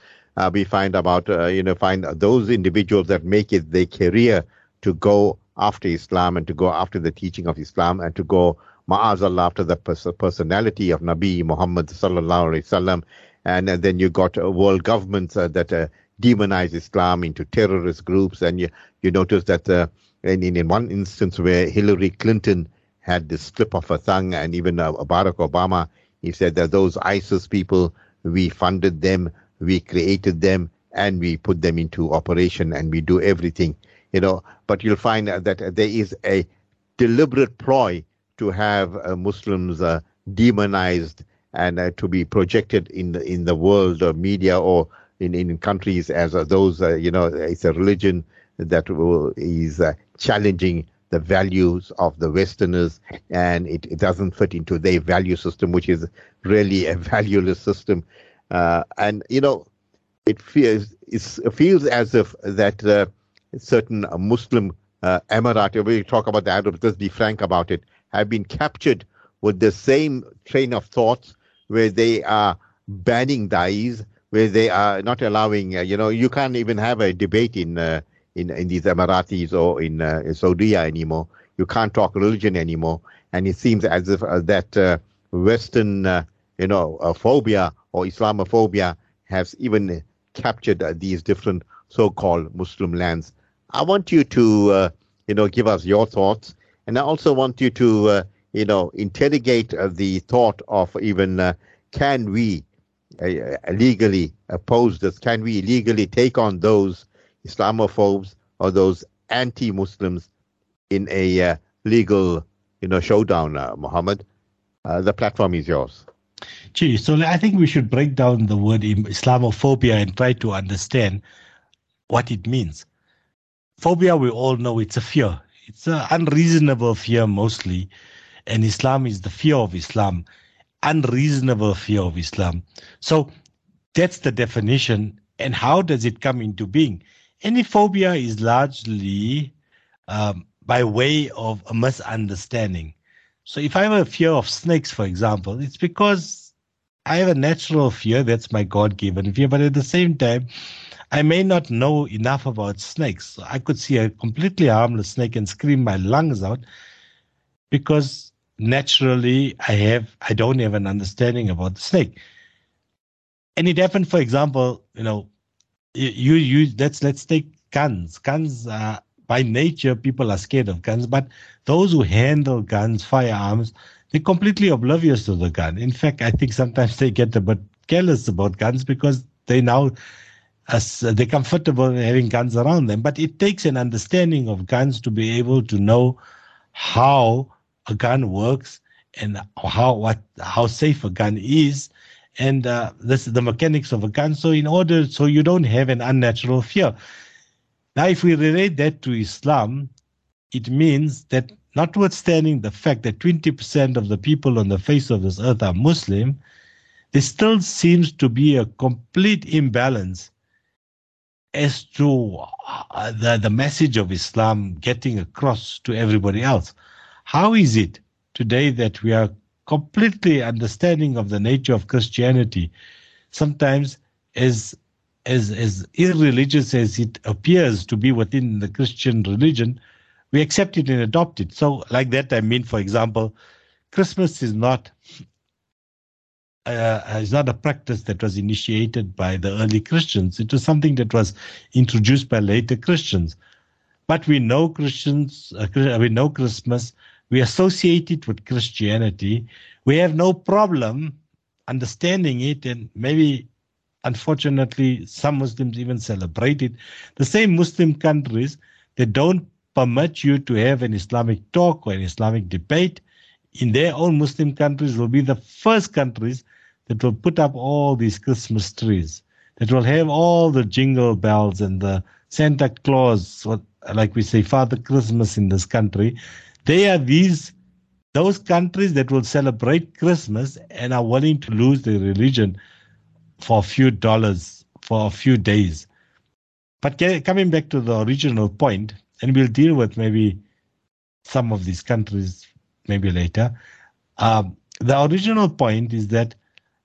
[0.52, 4.44] we find about, you know, find those individuals that make it their career
[4.82, 8.58] to go after Islam and to go after the teaching of Islam and to go
[8.88, 13.02] ma'azallah after the pers- personality of Nabi Muhammad sallallahu alaihi wasallam.
[13.44, 15.88] And, and, then you got uh, world governments uh, that uh,
[16.20, 18.42] demonize Islam into terrorist groups.
[18.42, 18.68] And you,
[19.02, 19.86] you notice that uh,
[20.22, 22.68] in, in one instance where Hillary Clinton
[23.04, 25.88] had this slip of a tongue and even uh, Barack Obama,
[26.22, 31.60] he said that those ISIS people, we funded them, we created them, and we put
[31.60, 33.76] them into operation and we do everything
[34.14, 36.46] you know, but you'll find that there is a
[36.96, 38.02] deliberate ploy
[38.38, 39.98] to have uh, Muslims uh,
[40.32, 44.86] demonized and uh, to be projected in the in the world of media or
[45.18, 48.24] in, in countries as uh, those uh, you know it's a religion
[48.58, 53.00] that will, is uh, challenging the values of the Westerners
[53.30, 56.08] and it, it doesn't fit into their value system, which is
[56.44, 58.04] really a valueless system.
[58.98, 59.66] and you know,
[60.26, 62.82] it feels it feels as if that
[63.58, 68.28] certain Muslim uh, Emirati, we talk about the Arabs, let's be frank about it, have
[68.28, 69.04] been captured
[69.42, 71.36] with the same train of thoughts
[71.68, 72.56] where they are
[72.88, 77.12] banning dais, where they are not allowing, uh, you know, you can't even have a
[77.12, 78.00] debate in uh,
[78.34, 81.26] in, in these Emiratis or in, uh, in Saudi anymore.
[81.56, 83.00] You can't talk religion anymore.
[83.32, 84.98] And it seems as if uh, that uh,
[85.30, 86.24] Western, uh,
[86.58, 90.02] you know, phobia or Islamophobia has even
[90.34, 93.32] captured these different so-called Muslim lands.
[93.70, 94.90] I want you to, uh,
[95.26, 96.54] you know, give us your thoughts,
[96.86, 101.40] and I also want you to, uh, you know, interrogate uh, the thought of even
[101.40, 101.54] uh,
[101.90, 102.64] can we
[103.20, 105.18] uh, legally oppose this?
[105.18, 107.06] Can we legally take on those
[107.46, 110.30] Islamophobes or those anti-Muslims
[110.90, 112.44] in a uh, legal,
[112.80, 114.24] you know, showdown, Muhammad?
[114.84, 116.04] the platform is yours.
[116.74, 121.22] Gee, so I think we should break down the word Islamophobia and try to understand
[122.08, 122.84] what it means.
[123.78, 125.40] Phobia, we all know it's a fear.
[125.66, 127.88] It's an unreasonable fear mostly.
[128.46, 130.24] And Islam is the fear of Islam,
[130.82, 132.62] unreasonable fear of Islam.
[133.00, 133.30] So
[133.94, 135.18] that's the definition.
[135.38, 137.02] And how does it come into being?
[137.44, 139.54] Any phobia is largely
[140.08, 142.94] um, by way of a misunderstanding.
[143.44, 146.54] So if I have a fear of snakes, for example, it's because
[147.06, 148.22] I have a natural fear.
[148.24, 149.48] That's my God given fear.
[149.48, 150.48] But at the same time,
[151.12, 153.26] I may not know enough about snakes.
[153.26, 156.60] So I could see a completely harmless snake and scream my lungs out
[157.70, 162.18] because naturally I have I don't have an understanding about the snake.
[163.56, 165.28] And it happened, for example, you know,
[165.94, 168.18] you you let's let's take guns.
[168.18, 171.28] Guns are by nature people are scared of guns, but
[171.64, 173.72] those who handle guns, firearms,
[174.10, 175.78] they're completely oblivious to the gun.
[175.78, 179.90] In fact, I think sometimes they get a bit careless about guns because they now
[180.68, 183.02] as they're comfortable having guns around them.
[183.02, 186.18] But it takes an understanding of guns to be able to know
[186.72, 187.48] how
[187.88, 188.80] a gun works
[189.20, 191.88] and how what how safe a gun is,
[192.38, 194.34] and uh, this is the mechanics of a gun.
[194.34, 196.94] So in order so you don't have an unnatural fear.
[197.96, 199.88] Now, if we relate that to Islam,
[200.52, 205.22] it means that notwithstanding the fact that 20% of the people on the face of
[205.22, 206.38] this earth are Muslim,
[207.12, 210.30] there still seems to be a complete imbalance
[211.52, 212.38] as to
[212.90, 216.74] uh, the, the message of Islam getting across to everybody else.
[217.24, 218.00] How is it
[218.34, 219.30] today that we are
[219.66, 222.70] completely understanding of the nature of Christianity,
[223.30, 223.98] sometimes
[224.36, 224.74] as
[225.26, 229.80] as as irreligious as it appears to be within the Christian religion,
[230.32, 231.52] we accept it and adopt it.
[231.52, 233.34] So, like that, I mean, for example,
[233.92, 234.90] Christmas is not
[236.66, 240.40] uh, is not a practice that was initiated by the early Christians.
[240.40, 241.34] It was something that was
[241.74, 243.36] introduced by later Christians.
[244.06, 246.92] but we know Christians, uh, we know Christmas,
[247.34, 249.44] we associate it with Christianity.
[249.86, 251.18] We have no problem
[251.66, 253.48] understanding it, and maybe,
[254.04, 256.74] unfortunately, some Muslims even celebrate it.
[257.16, 258.56] The same Muslim countries,
[258.94, 259.44] they don't
[259.74, 263.00] permit you to have an Islamic talk or an Islamic debate.
[263.54, 266.44] In their own Muslim countries, will be the first countries
[266.86, 269.24] that will put up all these Christmas trees,
[269.56, 273.44] that will have all the jingle bells and the Santa Claus,
[273.92, 276.16] like we say, Father Christmas in this country.
[276.64, 277.52] They are these
[278.14, 282.56] those countries that will celebrate Christmas and are willing to lose their religion
[283.40, 285.86] for a few dollars for a few days.
[286.80, 290.38] But coming back to the original point, and we'll deal with maybe
[291.24, 292.46] some of these countries
[292.86, 293.58] maybe later.
[294.18, 296.34] Um, the original point is that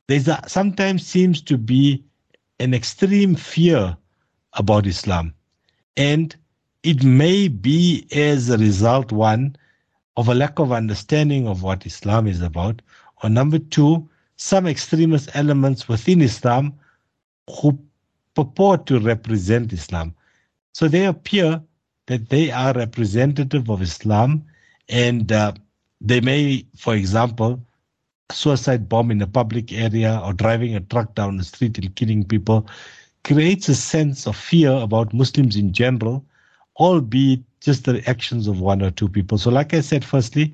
[0.07, 2.03] there's a, sometimes seems to be
[2.59, 3.95] an extreme fear
[4.53, 5.33] about Islam,
[5.95, 6.35] and
[6.83, 9.55] it may be as a result one
[10.19, 12.81] of a lack of understanding of what Islam is about,
[13.23, 14.05] or number two,
[14.35, 16.73] some extremist elements within Islam
[17.49, 17.79] who
[18.35, 20.13] purport to represent Islam.
[20.73, 21.61] So they appear
[22.07, 24.43] that they are representative of Islam
[24.89, 25.53] and uh,
[26.01, 27.61] they may, for example,
[28.29, 32.25] suicide bomb in a public area or driving a truck down the street and killing
[32.25, 32.67] people
[33.23, 36.25] creates a sense of fear about Muslims in general,
[36.77, 39.37] albeit just the actions of one or two people.
[39.37, 40.53] So, like I said, firstly,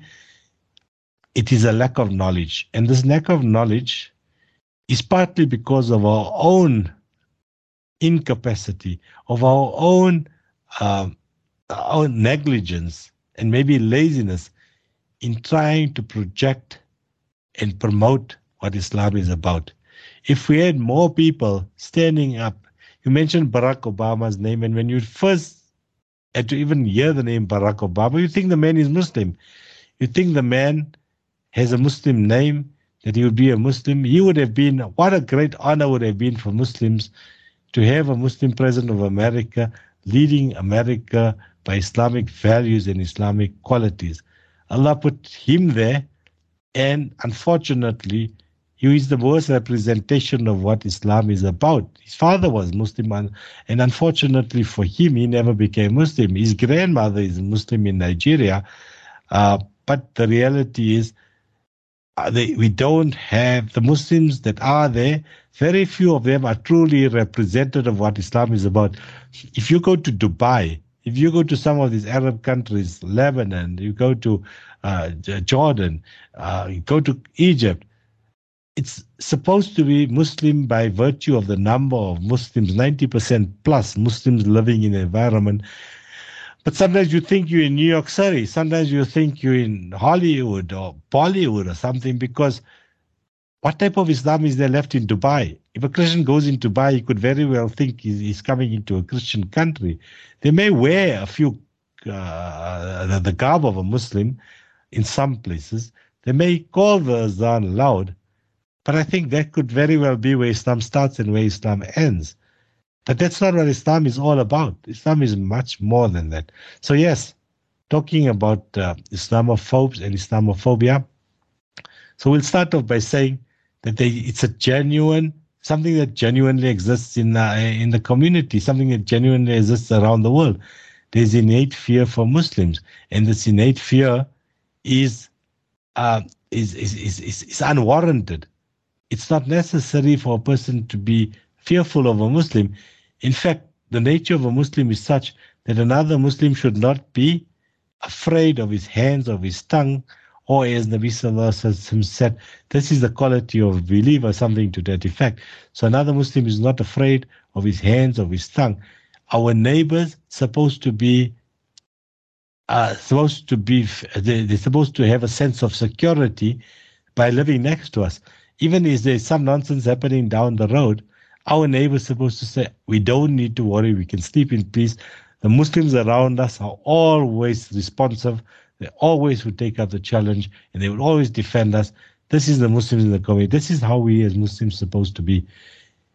[1.34, 2.68] it is a lack of knowledge.
[2.74, 4.12] And this lack of knowledge
[4.88, 6.92] is partly because of our own
[8.00, 10.26] incapacity, of our own,
[10.80, 11.08] uh,
[11.70, 14.50] our own negligence, and maybe laziness
[15.20, 16.80] in trying to project
[17.60, 19.72] and promote what Islam is about.
[20.26, 22.66] If we had more people standing up,
[23.04, 25.65] you mentioned Barack Obama's name, and when you first
[26.36, 29.36] had to even hear the name Barack Obama, you think the man is Muslim.
[30.00, 30.94] You think the man
[31.50, 32.70] has a Muslim name,
[33.04, 34.04] that he would be a Muslim.
[34.04, 37.10] He would have been, what a great honor would have been for Muslims
[37.72, 39.72] to have a Muslim president of America
[40.04, 44.22] leading America by Islamic values and Islamic qualities.
[44.70, 46.04] Allah put him there
[46.74, 48.34] and unfortunately,
[48.76, 51.88] he is the worst representation of what Islam is about.
[52.02, 53.10] His father was Muslim,
[53.68, 56.34] and unfortunately for him, he never became Muslim.
[56.36, 58.62] His grandmother is Muslim in Nigeria,
[59.30, 61.14] uh, but the reality is,
[62.18, 65.22] uh, they, we don't have the Muslims that are there.
[65.54, 68.96] Very few of them are truly representative of what Islam is about.
[69.54, 73.78] If you go to Dubai, if you go to some of these Arab countries, Lebanon,
[73.78, 74.42] you go to
[74.84, 76.02] uh, Jordan,
[76.34, 77.86] uh, you go to Egypt,
[78.76, 84.46] it's supposed to be Muslim by virtue of the number of Muslims, 90% plus Muslims
[84.46, 85.62] living in the environment.
[86.62, 90.72] But sometimes you think you're in New York City, sometimes you think you're in Hollywood
[90.72, 92.60] or Bollywood or something because
[93.62, 95.56] what type of Islam is there left in Dubai?
[95.74, 99.02] If a Christian goes in Dubai, he could very well think he's, coming into a
[99.02, 99.98] Christian country.
[100.42, 101.58] They may wear a few,
[102.06, 104.38] uh, the, the garb of a Muslim,
[104.92, 105.92] in some places.
[106.22, 108.14] They may call the azan loud,
[108.86, 112.36] but I think that could very well be where Islam starts and where Islam ends.
[113.04, 114.76] But that's not what Islam is all about.
[114.86, 116.52] Islam is much more than that.
[116.82, 117.34] So, yes,
[117.90, 121.04] talking about uh, Islamophobes and Islamophobia.
[122.16, 123.40] So, we'll start off by saying
[123.82, 128.90] that they, it's a genuine, something that genuinely exists in, uh, in the community, something
[128.90, 130.60] that genuinely exists around the world.
[131.10, 134.24] There's innate fear for Muslims, and this innate fear
[134.84, 135.28] is,
[135.96, 136.20] uh,
[136.52, 138.46] is, is, is, is, is unwarranted.
[139.10, 142.74] It's not necessary for a person to be fearful of a Muslim.
[143.20, 147.46] In fact, the nature of a Muslim is such that another Muslim should not be
[148.02, 150.02] afraid of his hands, of his tongue,
[150.46, 152.38] or as Nabi Sallallahu said,
[152.68, 155.40] this is the quality of a believer, something to that effect.
[155.72, 158.80] So another Muslim is not afraid of his hands, of his tongue.
[159.32, 161.34] Our neighbors supposed to be
[162.68, 166.60] are supposed to be they're supposed to have a sense of security
[167.14, 168.20] by living next to us.
[168.58, 171.02] Even if there's some nonsense happening down the road,
[171.46, 174.96] our neighbor's supposed to say, We don't need to worry, we can sleep in peace.
[175.40, 178.42] The Muslims around us are always responsive.
[178.78, 181.92] They always would take up the challenge and they would always defend us.
[182.30, 183.50] This is the Muslims in the community.
[183.56, 185.46] This is how we as Muslims supposed to be.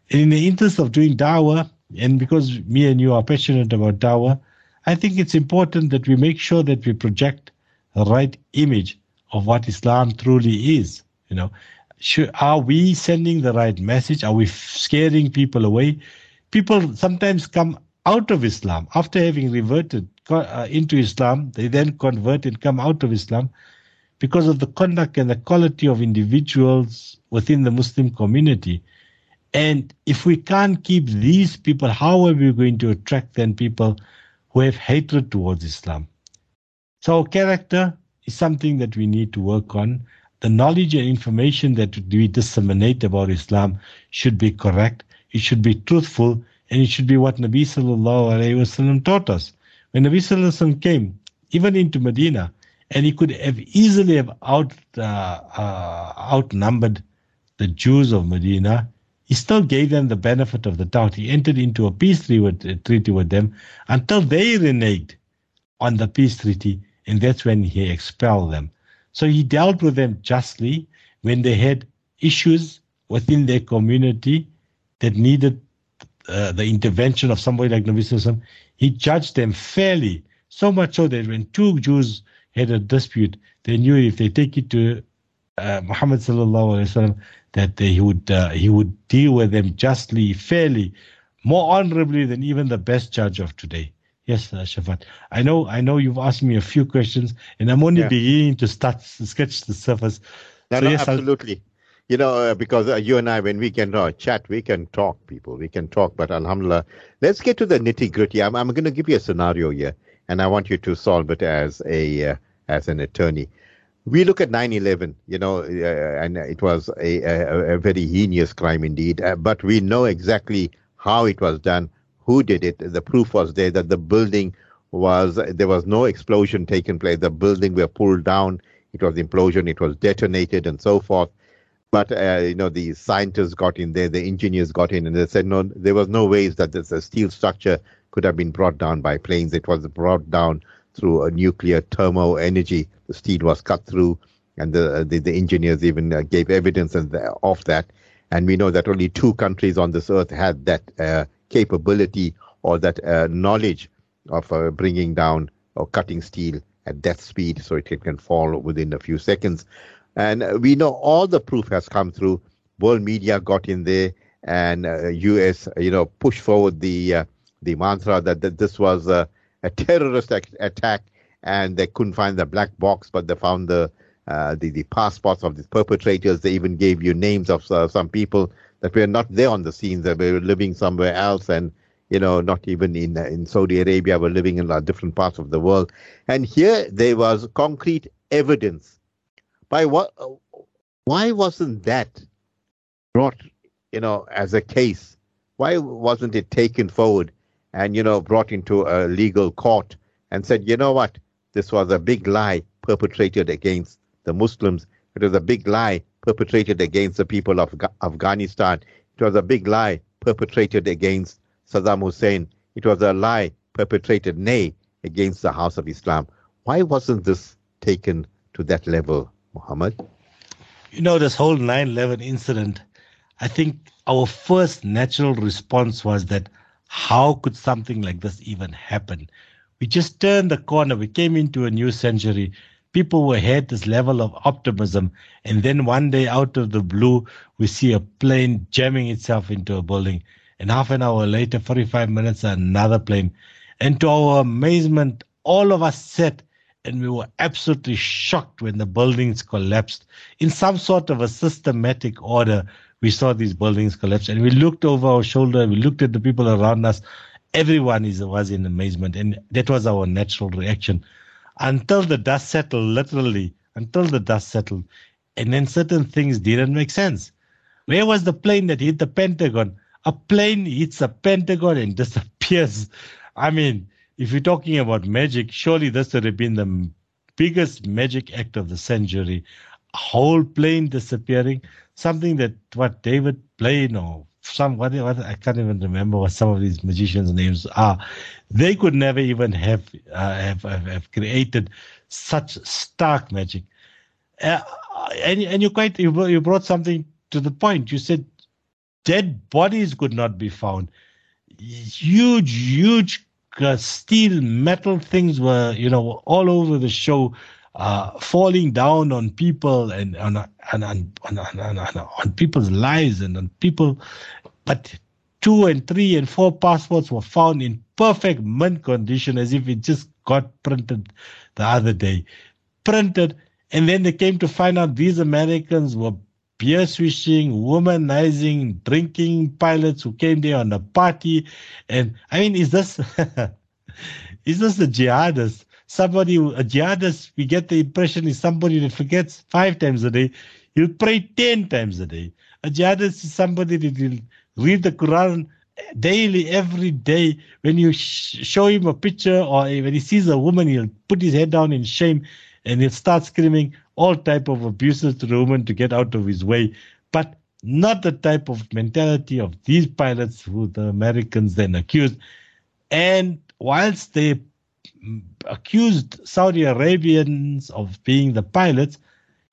[0.10, 4.40] in the interest of doing dawah, and because me and you are passionate about dawah,
[4.86, 7.52] I think it's important that we make sure that we project
[7.96, 8.98] the right image
[9.32, 11.04] of what Islam truly is.
[11.30, 11.52] You know,
[12.04, 14.24] should, are we sending the right message?
[14.24, 16.00] Are we scaring people away?
[16.52, 18.88] People sometimes come out of Islam.
[18.96, 23.50] After having reverted uh, into Islam, they then convert and come out of Islam
[24.20, 28.84] because of the conduct and the quality of individuals within the Muslim community.
[29.54, 33.98] And if we can't keep these people, how are we going to attract then people
[34.50, 36.08] who have hatred towards Islam?
[37.02, 40.06] So character is something that we need to work on.
[40.42, 45.04] The knowledge and information that we disseminate about Islam should be correct.
[45.32, 49.54] It should be truthful and it should be what Nabi sallallahu wasallam taught us.
[49.92, 51.20] When Nabi sallallahu wasallam came,
[51.52, 52.52] even into Medina,
[52.90, 57.04] and he could have easily have out uh, uh, outnumbered
[57.58, 58.90] the Jews of Medina,
[59.26, 61.14] he still gave them the benefit of the doubt.
[61.16, 63.54] He entered into a peace treaty with them
[63.88, 65.16] until they reneged
[65.80, 68.72] on the peace treaty, and that's when he expelled them.
[69.14, 70.88] So he dealt with them justly
[71.22, 71.86] when they had
[72.20, 74.48] issues within their community
[75.00, 75.62] that needed
[76.28, 78.42] uh, the intervention of somebody like Sallam,
[78.78, 82.22] he judged them fairly, so much so that when two Jews
[82.56, 85.04] had a dispute, they knew if they take it to
[85.58, 87.16] uh, Muhammad sallallahu alaihi wasallam
[87.54, 90.94] that they, he would uh, he would deal with them justly, fairly,
[91.44, 93.92] more honorably than even the best judge of today.
[94.32, 95.04] Yes, uh, Shafaat.
[95.30, 98.08] I know I know you've asked me a few questions, and I'm only yeah.
[98.08, 100.22] beginning to start to sketch the surface.
[100.72, 101.56] No, so no, yes, absolutely.
[101.56, 104.62] I'll, you know, uh, because uh, you and I, when we can uh, chat, we
[104.62, 105.58] can talk, people.
[105.58, 106.86] We can talk, but Alhamdulillah,
[107.20, 108.42] let's get to the nitty gritty.
[108.42, 109.96] I'm, I'm going to give you a scenario here,
[110.30, 112.36] and I want you to solve it as a uh,
[112.70, 113.50] as an attorney.
[114.06, 118.54] We look at 9/11, you know, uh, and it was a, a, a, very heinous
[118.54, 119.20] crime indeed.
[119.20, 121.90] Uh, but we know exactly how it was done,
[122.32, 122.78] who did it.
[122.80, 124.56] The proof was there that the building
[124.92, 127.20] was there was no explosion taking place.
[127.20, 128.62] The building were pulled down.
[128.94, 129.70] It was implosion.
[129.70, 131.30] It was detonated, and so forth
[131.92, 135.28] but uh, you know the scientists got in there, the engineers got in, and they
[135.28, 137.78] said no, there was no ways that this steel structure
[138.12, 139.54] could have been brought down by planes.
[139.54, 140.64] It was brought down
[140.94, 142.88] through a nuclear thermo energy.
[143.08, 144.18] The steel was cut through,
[144.58, 147.12] and the the, the engineers even uh, gave evidence of
[147.66, 147.86] that.
[148.34, 152.34] And we know that only two countries on this earth had that uh, capability
[152.64, 153.90] or that uh, knowledge
[154.30, 158.94] of uh, bringing down or cutting steel at that speed so it can fall within
[158.94, 159.66] a few seconds.
[160.16, 162.42] And we know all the proof has come through.
[162.80, 164.12] World media got in there,
[164.44, 165.68] and uh, U.S.
[165.78, 167.26] you know pushed forward the uh,
[167.62, 169.30] the mantra that, that this was a,
[169.64, 171.04] a terrorist attack,
[171.44, 173.92] and they couldn't find the black box, but they found the
[174.28, 176.42] uh, the, the passports of the perpetrators.
[176.42, 179.72] They even gave you names of uh, some people that we're not there on the
[179.72, 181.72] scene, that we were living somewhere else, and
[182.10, 185.60] you know, not even in in Saudi Arabia, we're living in different parts of the
[185.60, 185.92] world.
[186.28, 189.00] And here there was concrete evidence
[189.70, 190.14] by what?
[191.06, 192.22] Why wasn't that
[193.14, 193.42] brought,
[193.92, 195.18] you know, as a case?
[195.58, 197.32] Why wasn't it taken forward
[197.74, 199.96] and you know brought into a legal court
[200.32, 201.18] and said, you know what,
[201.54, 204.86] this was a big lie perpetrated against the Muslims.
[205.16, 208.80] It was a big lie perpetrated against the people of Afghanistan.
[209.18, 212.48] It was a big lie perpetrated against Saddam Hussein.
[212.76, 216.28] It was a lie perpetrated, nay, against the House of Islam.
[216.64, 219.32] Why wasn't this taken to that level?
[219.54, 220.00] Muhammad?
[220.92, 222.82] You know, this whole 9 11 incident,
[223.40, 223.76] I think
[224.08, 226.50] our first natural response was that
[226.88, 229.30] how could something like this even happen?
[229.80, 230.96] We just turned the corner.
[230.96, 232.52] We came into a new century.
[232.94, 235.12] People were had this level of optimism.
[235.46, 237.26] And then one day, out of the blue,
[237.58, 240.24] we see a plane jamming itself into a building.
[240.60, 243.32] And half an hour later, 45 minutes, another plane.
[243.80, 246.44] And to our amazement, all of us sat
[246.84, 250.06] and we were absolutely shocked when the buildings collapsed.
[250.40, 252.66] In some sort of a systematic order,
[253.02, 256.20] we saw these buildings collapse, and we looked over our shoulder, we looked at the
[256.20, 257.02] people around us.
[257.54, 261.04] Everyone is, was in amazement, and that was our natural reaction
[261.60, 264.86] until the dust settled, literally, until the dust settled.
[265.38, 267.32] And then certain things didn't make sense.
[267.86, 269.76] Where was the plane that hit the Pentagon?
[270.06, 272.90] A plane hits a Pentagon and disappears.
[273.36, 273.88] I mean,
[274.18, 276.90] if you're talking about magic, surely this would have been the
[277.36, 279.44] biggest magic act of the century.
[279.94, 281.62] A whole plane disappearing,
[281.96, 286.50] something that what David Blaine or some what, what I can't even remember what some
[286.50, 287.98] of these magicians' names are.
[288.50, 291.70] They could never even have uh, have, have, have created
[292.10, 293.64] such stark magic.
[294.42, 294.62] Uh,
[295.24, 297.92] and and you quite you, you brought something to the point.
[297.92, 298.26] You said
[299.04, 300.90] dead bodies could not be found.
[301.60, 303.26] Huge, huge
[303.60, 307.34] uh, steel metal things were you know all over the show
[307.76, 313.38] uh, falling down on people and on on, on, on, on, on people's lives and
[313.38, 313.98] on people
[314.66, 314.94] but
[315.42, 319.82] two and three and four passports were found in perfect mint condition as if it
[319.82, 321.12] just got printed
[321.56, 322.24] the other day.
[322.84, 323.36] Printed.
[323.72, 326.14] And then they came to find out these Americans were
[326.58, 331.48] beer swishing, womanizing, drinking pilots who came there on a party.
[331.90, 333.00] And I mean, is this
[334.46, 335.66] is this a jihadist?
[335.92, 340.10] Somebody, who a jihadist, we get the impression is somebody that forgets five times a
[340.10, 340.32] day.
[340.74, 342.32] He'll pray ten times a day.
[342.64, 344.18] A jihadist is somebody that will
[344.56, 345.48] read the Quran
[346.00, 347.38] daily, every day.
[347.64, 351.22] When you sh- show him a picture or when he sees a woman, he'll put
[351.22, 352.26] his head down in shame
[352.64, 356.26] and he'll start screaming all type of abuses to the woman to get out of
[356.26, 356.74] his way.
[357.12, 362.16] But not the type of mentality of these pilots who the Americans then accused.
[362.92, 364.40] And whilst they
[365.46, 368.98] accused Saudi Arabians of being the pilots,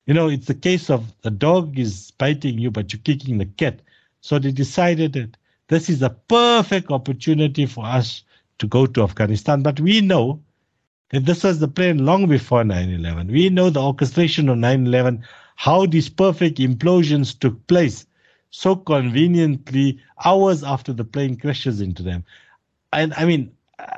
[0.05, 3.45] you know, it's the case of the dog is biting you, but you're kicking the
[3.45, 3.81] cat.
[4.21, 8.23] So they decided that this is a perfect opportunity for us
[8.57, 9.61] to go to Afghanistan.
[9.61, 10.41] But we know
[11.11, 13.27] that this was the plan long before 9 11.
[13.27, 15.23] We know the orchestration of 9 11,
[15.55, 18.05] how these perfect implosions took place
[18.51, 22.23] so conveniently hours after the plane crashes into them.
[22.91, 23.51] And I mean,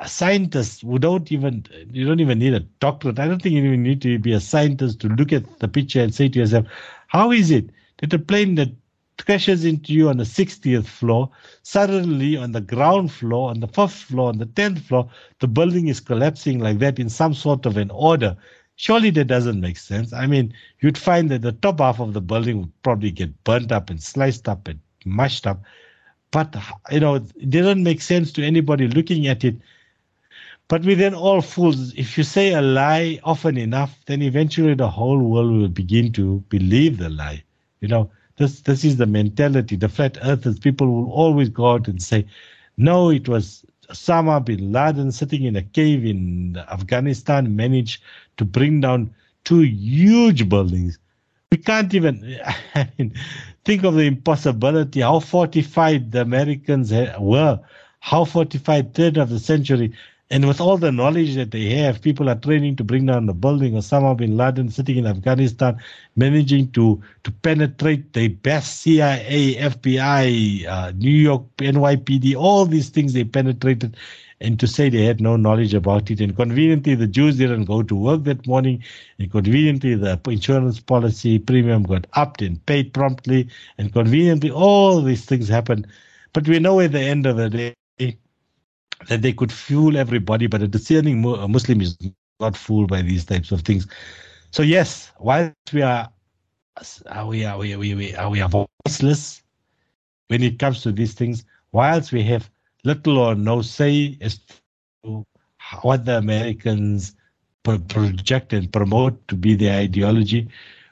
[0.06, 3.18] scientists who don't even, you don't even need a doctorate.
[3.18, 6.00] I don't think you even need to be a scientist to look at the picture
[6.00, 6.66] and say to yourself,
[7.08, 8.70] how is it that a plane that
[9.18, 11.30] crashes into you on the 60th floor,
[11.62, 15.08] suddenly on the ground floor, on the first floor, on the 10th floor,
[15.40, 18.36] the building is collapsing like that in some sort of an order.
[18.76, 20.12] Surely that doesn't make sense.
[20.12, 23.70] I mean, you'd find that the top half of the building would probably get burnt
[23.70, 25.62] up and sliced up and mashed up.
[26.30, 26.56] But,
[26.90, 29.56] you know, it didn't make sense to anybody looking at it.
[30.68, 31.92] But we then all fools.
[31.94, 36.42] If you say a lie often enough, then eventually the whole world will begin to
[36.48, 37.42] believe the lie.
[37.80, 39.76] You know, this this is the mentality.
[39.76, 42.26] The flat earthers, people will always go out and say,
[42.76, 48.02] no, it was Osama bin Laden sitting in a cave in Afghanistan managed
[48.38, 50.98] to bring down two huge buildings.
[51.50, 52.40] We can't even
[52.74, 53.14] I mean,
[53.64, 57.60] think of the impossibility, how fortified the Americans were,
[58.00, 59.92] how fortified third of the century.
[60.32, 63.34] And with all the knowledge that they have, people are training to bring down the
[63.34, 63.74] building.
[63.74, 65.76] Osama bin Laden sitting in Afghanistan,
[66.16, 73.12] managing to to penetrate the best CIA, FBI, uh, New York NYPD, all these things
[73.12, 73.94] they penetrated,
[74.40, 76.18] and to say they had no knowledge about it.
[76.22, 78.82] And conveniently, the Jews didn't go to work that morning.
[79.18, 83.50] And conveniently, the insurance policy premium got upped and paid promptly.
[83.76, 85.86] And conveniently, all these things happened.
[86.32, 87.74] But we know at the end of the day
[89.08, 91.96] that they could fool everybody, but a discerning uh, Muslim is
[92.40, 93.86] not fooled by these types of things.
[94.50, 96.08] So yes, whilst we are
[97.26, 99.42] we are we we we are, we are voiceless
[100.28, 102.50] when it comes to these things, whilst we have
[102.84, 104.40] little or no say as
[105.04, 105.26] to
[105.82, 107.14] what the Americans
[107.62, 110.48] project and promote to be their ideology,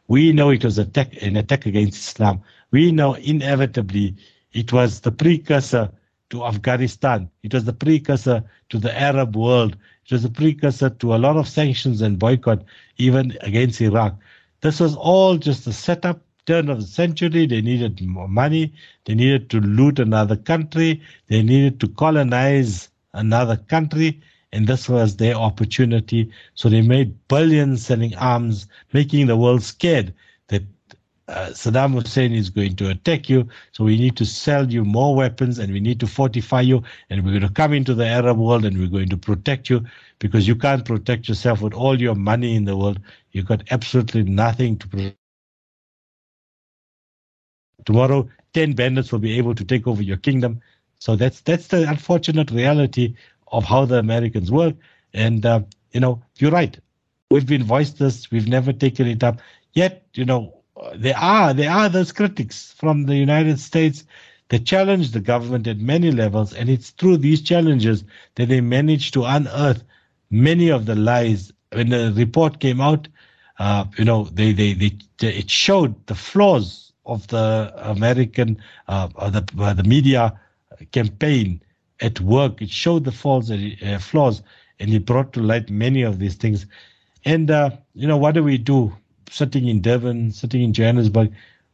[0.09, 2.43] we know it was attack, an attack against Islam.
[2.71, 4.15] We know inevitably
[4.53, 5.91] it was the precursor
[6.31, 7.31] to Afghanistan.
[7.43, 9.77] It was the precursor to the Arab world.
[10.07, 12.65] It was the precursor to a lot of sanctions and boycott,
[12.99, 14.17] even against Iraq.
[14.61, 17.47] This was all just a setup, turn of the century.
[17.47, 18.73] They needed more money.
[19.05, 21.01] They needed to loot another country.
[21.29, 24.21] They needed to colonize another country.
[24.53, 26.31] And this was their opportunity.
[26.55, 30.13] So they made billions selling arms, making the world scared
[30.49, 30.63] that
[31.31, 33.49] uh, Saddam Hussein is going to attack you.
[33.73, 36.83] So we need to sell you more weapons and we need to fortify you.
[37.09, 39.85] And we're going to come into the Arab world and we're going to protect you
[40.19, 43.01] because you can't protect yourself with all your money in the world.
[43.33, 45.17] You've got absolutely nothing to protect.
[47.87, 50.61] Tomorrow, 10 bandits will be able to take over your kingdom.
[50.99, 53.15] So that's that's the unfortunate reality
[53.53, 54.75] of how the Americans work.
[55.15, 55.63] And, uh,
[55.93, 56.79] you know, you're right.
[57.31, 58.31] We've been voiced this.
[58.31, 59.41] We've never taken it up.
[59.73, 60.60] Yet, you know,
[60.95, 64.05] there are there are those critics from the United States
[64.49, 68.05] that challenge the government at many levels, and it's through these challenges
[68.35, 69.83] that they manage to unearth
[70.31, 71.53] many of the lies.
[71.73, 73.09] When the report came out,
[73.59, 79.45] uh, you know, they, they, they, it showed the flaws of the American uh, the
[79.59, 80.39] uh, the media
[80.93, 81.61] campaign
[82.01, 82.61] at work.
[82.61, 84.43] It showed the flaws, uh, flaws,
[84.81, 86.67] and it brought to light many of these things.
[87.25, 88.93] And uh, you know, what do we do?
[89.31, 91.33] Sitting in Durban, sitting in Johannesburg,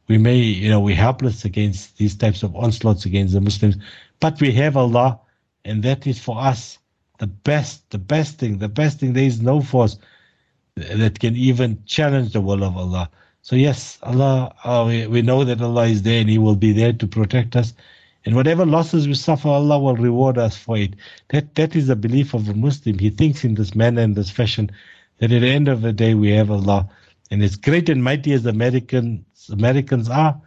[0.08, 3.76] we may, you know, we're helpless against these types of onslaughts against the Muslims,
[4.20, 5.18] but we have Allah,
[5.64, 6.78] and that is for us
[7.18, 9.12] the best, the best thing, the best thing.
[9.14, 9.98] There is no force
[10.76, 13.10] that can even challenge the will of Allah.
[13.42, 16.72] So yes, Allah, uh, we, we know that Allah is there and He will be
[16.72, 17.72] there to protect us.
[18.24, 20.94] And whatever losses we suffer, Allah will reward us for it.
[21.28, 22.98] That that is the belief of a Muslim.
[22.98, 24.70] He thinks in this manner and this fashion
[25.18, 26.88] that at the end of the day we have Allah.
[27.30, 30.40] And as great and mighty as Americans Americans are,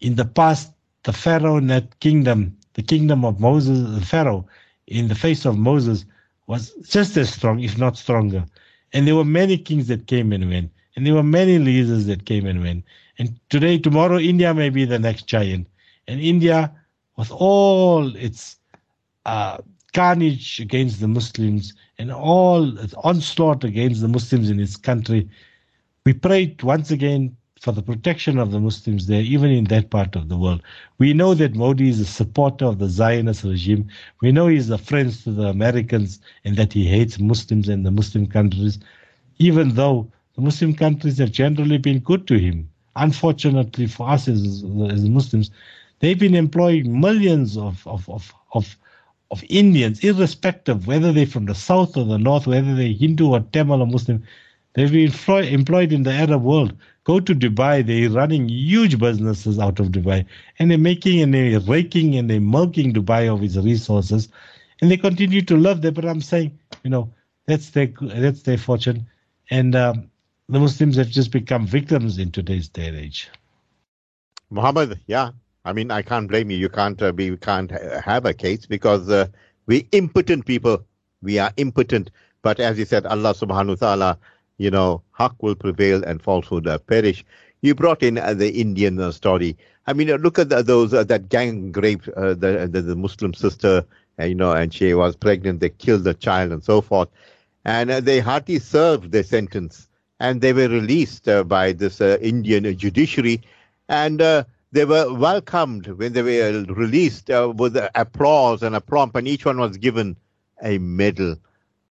[0.00, 0.72] in the past
[1.04, 4.46] the Pharaoh in that kingdom, the kingdom of Moses, the Pharaoh,
[4.86, 6.04] in the face of Moses,
[6.46, 8.44] was just as strong, if not stronger.
[8.92, 10.72] And there were many kings that came and went.
[10.96, 12.84] And there were many leaders that came and went.
[13.18, 15.68] And today, tomorrow, India may be the next giant.
[16.08, 16.72] And India
[17.16, 18.56] with all its
[19.26, 19.58] uh,
[19.92, 25.28] carnage against the Muslims and all its onslaught against the Muslims in its country,
[26.08, 30.16] we prayed once again for the protection of the Muslims there, even in that part
[30.16, 30.62] of the world.
[30.96, 33.88] We know that Modi is a supporter of the Zionist regime.
[34.22, 37.90] We know he's a friend to the Americans and that he hates Muslims and the
[37.90, 38.78] Muslim countries,
[39.38, 42.70] even though the Muslim countries have generally been good to him.
[42.96, 45.50] Unfortunately for us as, as Muslims,
[46.00, 48.76] They've been employing millions of, of, of, of,
[49.30, 53.40] of Indians, irrespective whether they're from the south or the north, whether they're Hindu or
[53.40, 54.22] Tamil or Muslim.
[54.78, 55.12] They've been
[55.52, 56.72] employed in the Arab world.
[57.02, 60.24] Go to Dubai, they're running huge businesses out of Dubai.
[60.60, 64.28] And they're making and they're raking and they're milking Dubai of its resources.
[64.80, 65.90] And they continue to love there.
[65.90, 67.12] But I'm saying, you know,
[67.46, 69.04] that's their, that's their fortune.
[69.50, 70.08] And um,
[70.48, 73.28] the Muslims have just become victims in today's day and age.
[74.50, 75.32] Muhammad, yeah,
[75.64, 76.56] I mean, I can't blame you.
[76.56, 77.72] You can't uh, be, can't
[78.04, 79.26] have a case because uh,
[79.66, 80.84] we impotent people.
[81.20, 82.12] We are impotent.
[82.42, 84.18] But as you said, Allah Subhanahu wa Taala,
[84.58, 87.24] you know, haq will prevail and falsehood perish.
[87.62, 89.56] You brought in uh, the Indian uh, story.
[89.86, 93.84] I mean, uh, look at the, those that gang raped the, the, the Muslim sister,
[94.18, 95.60] you know, and she was pregnant.
[95.60, 97.08] They killed the child and so forth,
[97.64, 99.88] and they hardly served their sentence,
[100.20, 103.40] and they were released by this Indian judiciary,
[103.88, 104.20] and
[104.72, 109.46] they were welcomed when they were released uh, with applause and a prompt, and each
[109.46, 110.16] one was given
[110.62, 111.36] a medal.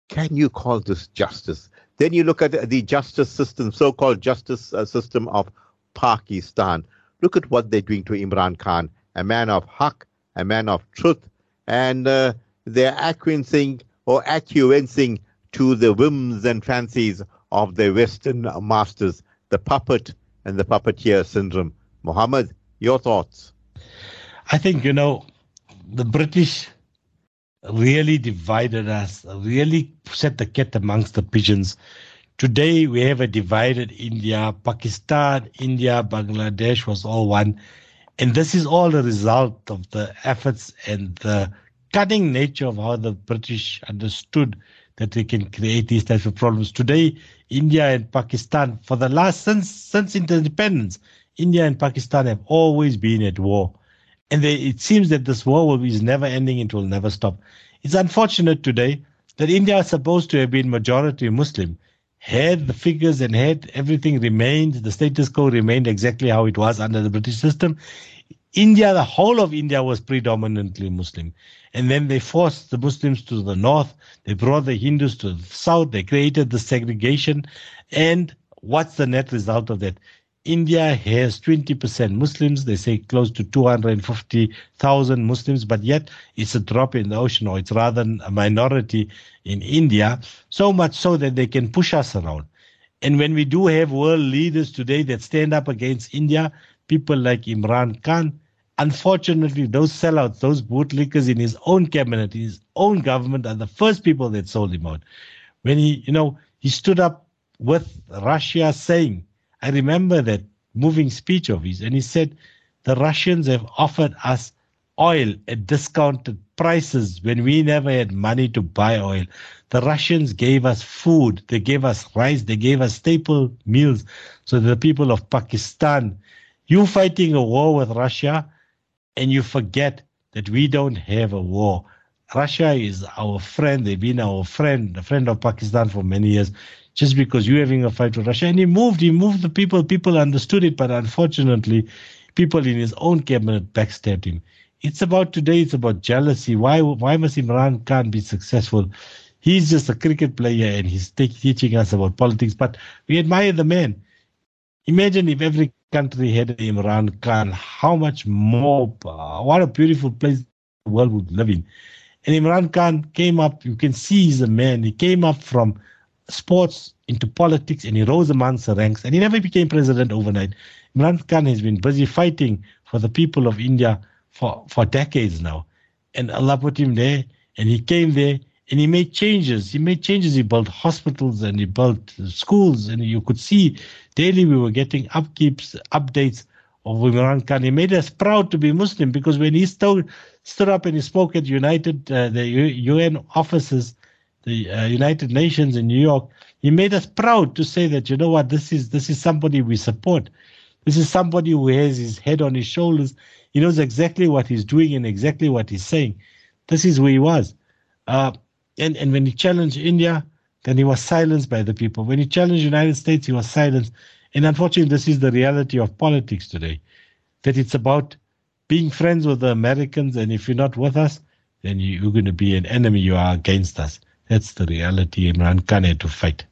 [0.09, 1.69] Can you call this justice?
[1.97, 5.49] Then you look at the justice system, so called justice uh, system of
[5.93, 6.85] Pakistan.
[7.21, 10.89] Look at what they're doing to Imran Khan, a man of haq, a man of
[10.91, 11.27] truth,
[11.65, 12.33] and uh,
[12.65, 15.19] they're acquiescing or acquiescing
[15.53, 20.13] to the whims and fancies of the Western masters, the puppet
[20.45, 21.73] and the puppeteer syndrome.
[22.03, 23.53] Muhammad, your thoughts?
[24.51, 25.25] I think, you know,
[25.89, 26.69] the British
[27.71, 31.77] really divided us, really set the cat amongst the pigeons.
[32.37, 37.59] Today we have a divided India, Pakistan, India, Bangladesh was all one.
[38.19, 41.51] And this is all the result of the efforts and the
[41.93, 44.55] cunning nature of how the British understood
[44.97, 46.71] that they can create these types of problems.
[46.71, 47.15] Today,
[47.49, 50.99] India and Pakistan, for the last since since independence,
[51.37, 53.73] India and Pakistan have always been at war.
[54.29, 57.39] And they, it seems that this war will, is never ending, it will never stop.
[57.83, 59.01] It's unfortunate today
[59.37, 61.77] that India is supposed to have been majority Muslim.
[62.19, 66.79] Had the figures and had everything remained, the status quo remained exactly how it was
[66.79, 67.77] under the British system,
[68.53, 71.33] India, the whole of India was predominantly Muslim.
[71.73, 73.93] And then they forced the Muslims to the north.
[74.23, 75.91] They brought the Hindus to the south.
[75.91, 77.45] They created the segregation.
[77.91, 79.99] And what's the net result of that?
[80.47, 82.65] India has 20% Muslims.
[82.65, 87.59] They say close to 250,000 Muslims, but yet it's a drop in the ocean, or
[87.59, 89.09] it's rather a minority
[89.43, 90.19] in India,
[90.49, 92.45] so much so that they can push us around.
[93.01, 96.51] And when we do have world leaders today that stand up against India,
[96.87, 98.39] people like Imran Khan,
[98.79, 103.67] unfortunately, those sellouts, those bootlickers in his own cabinet, in his own government, are the
[103.67, 105.01] first people that sold him out.
[105.63, 107.27] When he, you know, he stood up
[107.59, 109.26] with Russia saying,
[109.67, 110.43] I remember that
[110.75, 112.37] moving speech of his, and he said,
[112.83, 114.53] The Russians have offered us
[114.97, 119.25] oil at discounted prices when we never had money to buy oil.
[119.71, 124.05] The Russians gave us food, they gave us rice, they gave us staple meals.
[124.45, 126.17] So the people of Pakistan,
[126.67, 128.49] you fighting a war with Russia,
[129.17, 130.01] and you forget
[130.31, 131.83] that we don't have a war.
[132.33, 133.85] Russia is our friend.
[133.85, 136.53] They've been our friend, a friend of Pakistan for many years
[136.97, 138.51] just because you're having a fight with Russia.
[138.51, 139.87] And he moved, he moved the people.
[139.87, 141.89] People understood it, but unfortunately,
[142.35, 144.43] people in his own cabinet backstabbed him.
[144.83, 146.55] It's about today, it's about jealousy.
[146.57, 148.91] Why why must Imran Khan be successful?
[149.41, 152.77] He's just a cricket player and he's teaching us about politics, but
[153.07, 154.03] we admire the man.
[154.87, 160.43] Imagine if every country had Imran Khan, how much more, uh, what a beautiful place
[160.73, 161.65] the world would live in.
[162.25, 164.83] And Imran Khan came up, you can see he's a man.
[164.83, 165.79] He came up from
[166.29, 170.53] sports into politics and he rose amongst the ranks and he never became president overnight.
[170.95, 173.99] Imran Khan has been busy fighting for the people of India
[174.31, 175.65] for, for decades now.
[176.15, 177.23] And Allah put him there,
[177.57, 179.71] and he came there, and he made changes.
[179.71, 180.35] He made changes.
[180.35, 183.77] He built hospitals and he built schools, and you could see
[184.15, 186.45] daily we were getting upkeeps, updates
[186.85, 187.63] of Imran Khan.
[187.63, 190.07] He made us proud to be Muslim because when he stood,
[190.43, 193.95] stood up and he spoke at United, uh, the UN offices,
[194.43, 196.29] the uh, United Nations in New York,
[196.59, 199.61] he made us proud to say that you know what, this is this is somebody
[199.61, 200.29] we support.
[200.85, 203.13] This is somebody who has his head on his shoulders.
[203.51, 206.19] He knows exactly what he's doing and exactly what he's saying.
[206.67, 207.55] This is who he was.
[208.07, 208.31] Uh,
[208.77, 210.25] and, and when he challenged India,
[210.63, 212.03] then he was silenced by the people.
[212.03, 213.91] When he challenged the United States, he was silenced.
[214.33, 216.79] And unfortunately, this is the reality of politics today.
[217.43, 218.15] That it's about
[218.67, 221.21] being friends with the Americans, and if you're not with us,
[221.61, 222.99] then you're going to be an enemy.
[222.99, 223.99] You are against us.
[224.29, 226.45] That's the reality Imran Khan had to fight.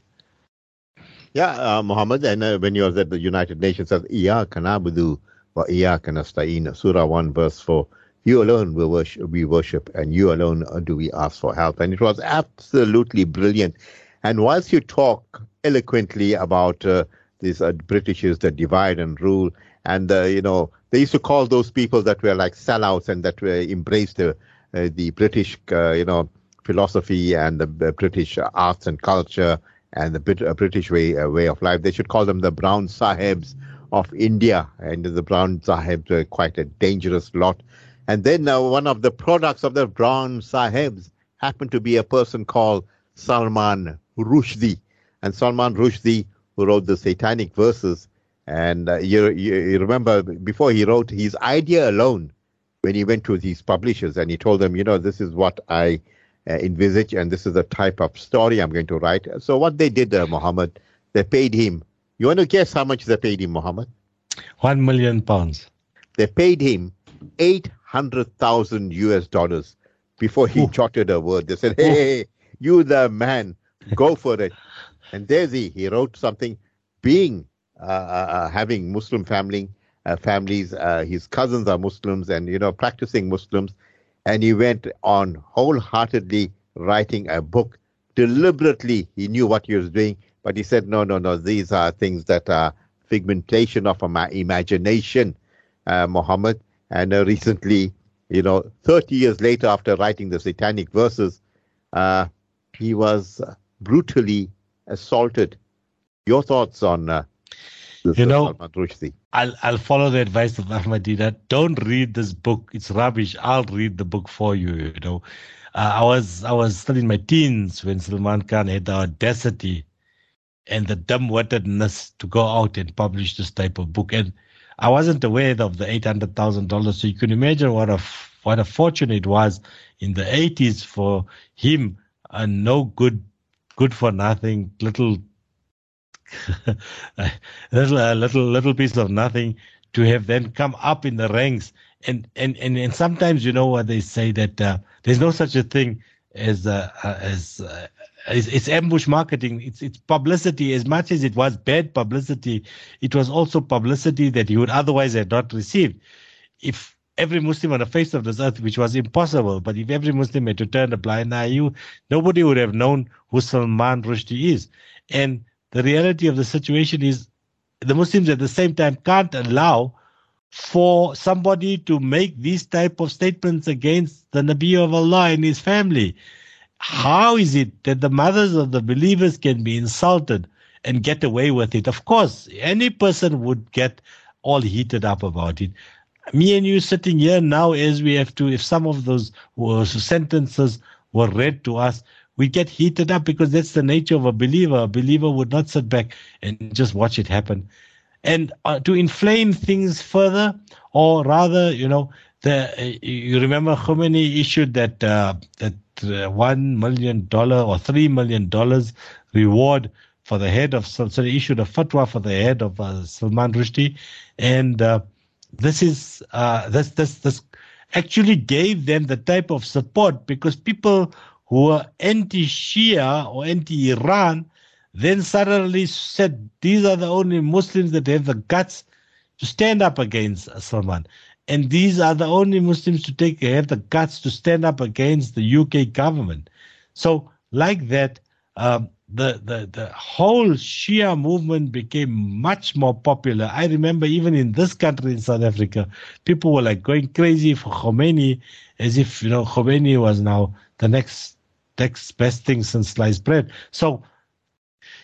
[1.33, 5.19] Yeah, uh, Muhammad, and uh, when you was at the United Nations, says, Iyaka na'budu
[5.53, 7.85] wa iyaka nasta'in, Surah 1, verse 4.
[8.23, 11.79] You alone we worship, we worship, and you alone do we ask for help.
[11.79, 13.75] And it was absolutely brilliant.
[14.23, 17.03] And whilst you talk eloquently about uh,
[17.41, 19.51] these uh, Britishers that divide and rule,
[19.85, 23.23] and uh, you know they used to call those people that were like sellouts and
[23.23, 24.35] that were embraced the
[24.73, 26.27] uh, the British, uh, you know,
[26.65, 29.59] philosophy and the British arts and culture
[29.93, 31.81] and the uh, British way uh, way of life.
[31.81, 33.55] They should call them the brown sahibs
[33.91, 37.61] of India, and the brown sahibs were quite a dangerous lot.
[38.07, 42.03] And then uh, one of the products of the brown sahibs happened to be a
[42.03, 44.79] person called Salman Rushdie,
[45.21, 48.09] and Salman Rushdie, who wrote the Satanic verses,
[48.47, 52.31] and uh, you, you, you remember before he wrote his idea alone,
[52.81, 55.59] when he went to these publishers and he told them, you know, this is what
[55.69, 55.99] I
[56.49, 59.27] uh, envisage, and this is the type of story I'm going to write.
[59.39, 60.79] So what they did, uh, Muhammad,
[61.13, 61.83] they paid him.
[62.17, 63.87] You want to guess how much they paid him, Muhammad?
[64.59, 65.69] One million pounds.
[66.17, 66.93] They paid him
[67.39, 69.75] eight hundred thousand US dollars
[70.19, 70.69] before he Ooh.
[70.69, 71.47] jotted a word.
[71.47, 72.25] They said, "Hey,
[72.59, 73.55] you the man,
[73.95, 74.53] go for it."
[75.11, 75.69] And there's he.
[75.69, 76.57] He wrote something,
[77.01, 77.45] being
[77.81, 79.69] uh, uh, uh having Muslim family
[80.05, 80.73] uh, families.
[80.73, 83.73] Uh, his cousins are Muslims, and you know, practicing Muslims
[84.25, 87.77] and he went on wholeheartedly writing a book.
[88.15, 91.91] Deliberately, he knew what he was doing, but he said, no, no, no, these are
[91.91, 92.73] things that are
[93.07, 95.35] figmentation of my imagination,
[95.87, 96.59] uh, Muhammad.
[96.91, 97.93] And uh, recently,
[98.29, 101.41] you know, 30 years later, after writing the satanic verses,
[101.93, 102.27] uh,
[102.77, 103.41] he was
[103.81, 104.49] brutally
[104.87, 105.57] assaulted.
[106.25, 107.25] Your thoughts on
[108.05, 108.55] uh, you know,
[109.33, 111.35] I'll I'll follow the advice of Ahmadina.
[111.49, 113.35] Don't read this book; it's rubbish.
[113.41, 114.73] I'll read the book for you.
[114.75, 115.21] You know,
[115.75, 119.85] uh, I was I was still in my teens when Salman Khan had the audacity
[120.67, 124.33] and the dumb-wittedness to go out and publish this type of book, and
[124.79, 127.01] I wasn't aware of the eight hundred thousand dollars.
[127.01, 127.99] So you can imagine what a
[128.43, 129.61] what a fortune it was
[129.99, 131.25] in the eighties for
[131.55, 131.97] him,
[132.31, 133.23] a no good,
[133.75, 135.17] good for nothing little
[137.71, 139.55] little, a little, little piece of nothing
[139.93, 141.73] to have then come up in the ranks.
[142.07, 145.55] And, and, and, and sometimes, you know what they say that uh, there's no such
[145.55, 146.03] a thing
[146.35, 147.87] as, uh, uh, as, uh,
[148.27, 149.61] it's, it's, ambush marketing.
[149.61, 150.73] It's, it's publicity.
[150.73, 152.63] As much as it was bad publicity,
[153.01, 155.99] it was also publicity that you would otherwise have not received.
[156.61, 160.11] If every Muslim on the face of this earth, which was impossible, but if every
[160.11, 161.73] Muslim had to turn a blind eye, you,
[162.09, 164.67] nobody would have known who Salman Rushdie is.
[165.09, 165.45] And
[165.75, 167.27] the reality of the situation is
[167.81, 169.93] the Muslims at the same time can't allow
[170.49, 175.59] for somebody to make these type of statements against the Nabi of Allah and his
[175.59, 176.15] family.
[176.77, 180.47] How is it that the mothers of the believers can be insulted
[180.85, 181.89] and get away with it?
[181.89, 183.99] Of course, any person would get
[184.43, 185.71] all heated up about it.
[186.31, 189.33] Me and you sitting here now, as we have to, if some of those
[190.01, 190.79] sentences
[191.11, 192.01] were read to us,
[192.37, 194.77] we get heated up because that's the nature of a believer.
[194.77, 197.67] A believer would not sit back and just watch it happen.
[198.23, 200.53] And uh, to inflame things further,
[200.93, 202.09] or rather, you know,
[202.41, 205.73] the uh, you remember Khomeini issued that uh, that
[206.03, 208.93] uh, one million dollar or three million dollars
[209.33, 209.89] reward
[210.23, 213.53] for the head of so, they issued a fatwa for the head of uh, Salman
[213.53, 213.95] Rushdie,
[214.37, 214.99] and uh,
[215.53, 216.21] this is
[216.69, 217.41] this this this
[217.93, 221.13] actually gave them the type of support because people
[221.47, 224.45] who were anti-Shia or anti-Iran,
[224.93, 228.83] then suddenly said these are the only Muslims that have the guts
[229.37, 231.05] to stand up against Salman.
[231.47, 235.35] And these are the only Muslims to take have the guts to stand up against
[235.35, 236.49] the UK government.
[236.93, 238.19] So, like that,
[238.57, 243.49] um, the, the, the whole Shia movement became much more popular.
[243.53, 245.87] I remember even in this country, in South Africa,
[246.25, 248.39] people were like going crazy for Khomeini
[248.79, 251.34] as if, you know, Khomeini was now the next,
[251.79, 253.51] next best thing since sliced bread.
[253.71, 254.03] So,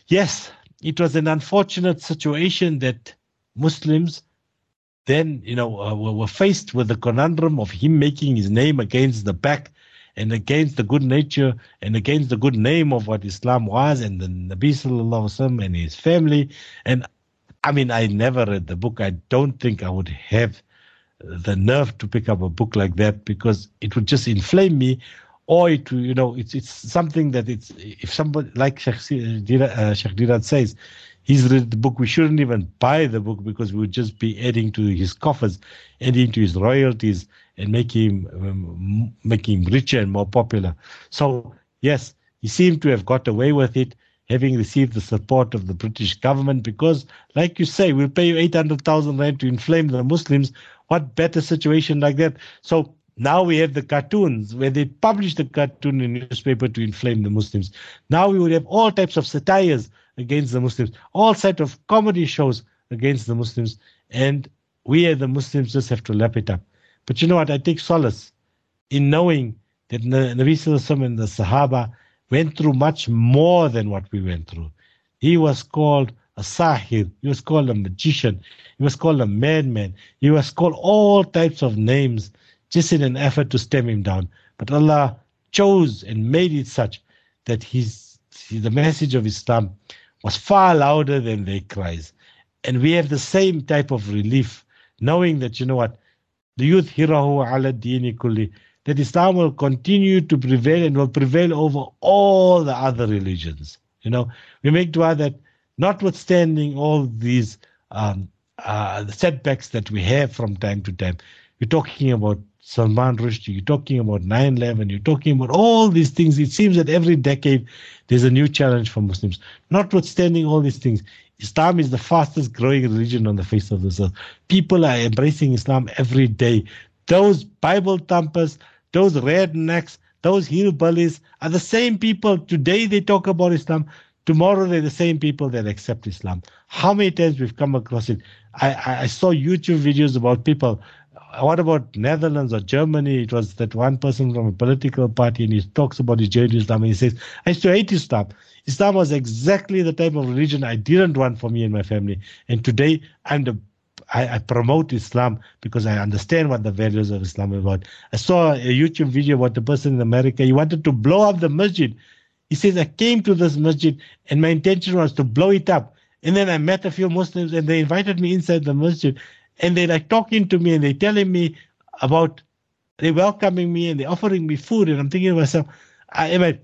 [0.07, 0.51] yes,
[0.81, 3.13] it was an unfortunate situation that
[3.55, 4.23] Muslims
[5.05, 9.25] then, you know, uh, were faced with the conundrum of him making his name against
[9.25, 9.71] the back
[10.15, 14.19] and against the good nature and against the good name of what Islam was and
[14.19, 16.49] the Nabi Sallallahu and his family.
[16.85, 17.05] And
[17.63, 19.01] I mean, I never read the book.
[19.01, 20.61] I don't think I would have
[21.23, 24.99] the nerve to pick up a book like that because it would just inflame me
[25.51, 30.45] or it you know it's it's something that it's if somebody like Sheikh, uh, Deedat
[30.45, 30.75] says
[31.23, 34.47] he's read the book we shouldn't even buy the book because we would just be
[34.47, 35.59] adding to his coffers
[36.01, 37.27] adding to his royalties
[37.57, 40.75] and make him um, make him richer and more popular.
[41.09, 43.95] So yes, he seemed to have got away with it,
[44.29, 46.63] having received the support of the British government.
[46.63, 50.53] Because, like you say, we'll pay you eight hundred thousand rand to inflame the Muslims.
[50.87, 52.37] What better situation like that?
[52.61, 57.23] So now we have the cartoons where they publish the cartoon in newspaper to inflame
[57.23, 57.71] the Muslims.
[58.09, 62.25] Now we would have all types of satires against the Muslims, all types of comedy
[62.25, 63.77] shows against the Muslims,
[64.09, 64.49] and
[64.85, 66.61] we as the Muslims just have to lap it up.
[67.05, 67.49] But you know what?
[67.49, 68.31] I take solace
[68.89, 69.55] in knowing
[69.89, 71.91] that Nabi Sallallahu and the Sahaba
[72.29, 74.71] went through much more than what we went through.
[75.19, 77.11] He was called a sahir.
[77.21, 78.41] He was called a magician.
[78.77, 79.93] He was called a madman.
[80.21, 82.31] He was called all types of names
[82.71, 84.27] just in an effort to stem him down.
[84.57, 85.17] But Allah
[85.51, 87.01] chose and made it such
[87.45, 88.17] that his,
[88.49, 89.71] the message of Islam
[90.23, 92.13] was far louder than their cries.
[92.63, 94.65] And we have the same type of relief,
[94.99, 95.99] knowing that, you know what,
[96.57, 98.51] the youth hirahu ala dini kulli,
[98.85, 103.77] that Islam will continue to prevail and will prevail over all the other religions.
[104.01, 104.31] You know,
[104.63, 105.35] we make dua that
[105.77, 107.57] notwithstanding all these
[107.91, 111.17] um, uh, setbacks that we have from time to time,
[111.59, 116.11] we're talking about Salman Rushdie, you're talking about 9 11, you're talking about all these
[116.11, 116.37] things.
[116.37, 117.65] It seems that every decade
[118.07, 119.39] there's a new challenge for Muslims.
[119.71, 121.01] Notwithstanding all these things,
[121.39, 124.11] Islam is the fastest growing religion on the face of this earth.
[124.47, 126.63] People are embracing Islam every day.
[127.07, 128.59] Those Bible thumpers,
[128.91, 132.37] those rednecks, those hillbillies are the same people.
[132.37, 133.87] Today they talk about Islam.
[134.27, 136.43] Tomorrow they're the same people that accept Islam.
[136.67, 138.19] How many times we've come across it?
[138.55, 140.79] I, I saw YouTube videos about people
[141.15, 143.23] Uh, what about Netherlands or Germany?
[143.23, 146.49] It was that one person from a political party, and he talks about his journey
[146.49, 148.27] to Islam, and he says, "I used to hate Islam.
[148.65, 152.19] Islam was exactly the type of religion I didn't want for me and my family.
[152.47, 153.57] And today, I'm the
[154.13, 157.85] I, I, promote Islam because I understand what the values of Islam are about.
[158.11, 160.43] I saw a YouTube video about the person in America.
[160.43, 161.95] He wanted to blow up the masjid.
[162.49, 163.97] He says, I came to this masjid
[164.29, 165.95] and my intention was to blow it up.
[166.23, 169.17] And then I met a few Muslims and they invited me inside the masjid
[169.61, 171.55] and they're like talking to me and they're telling me
[172.01, 172.41] about
[172.97, 175.67] they're welcoming me and they're offering me food and I'm thinking to myself,
[176.13, 176.59] am I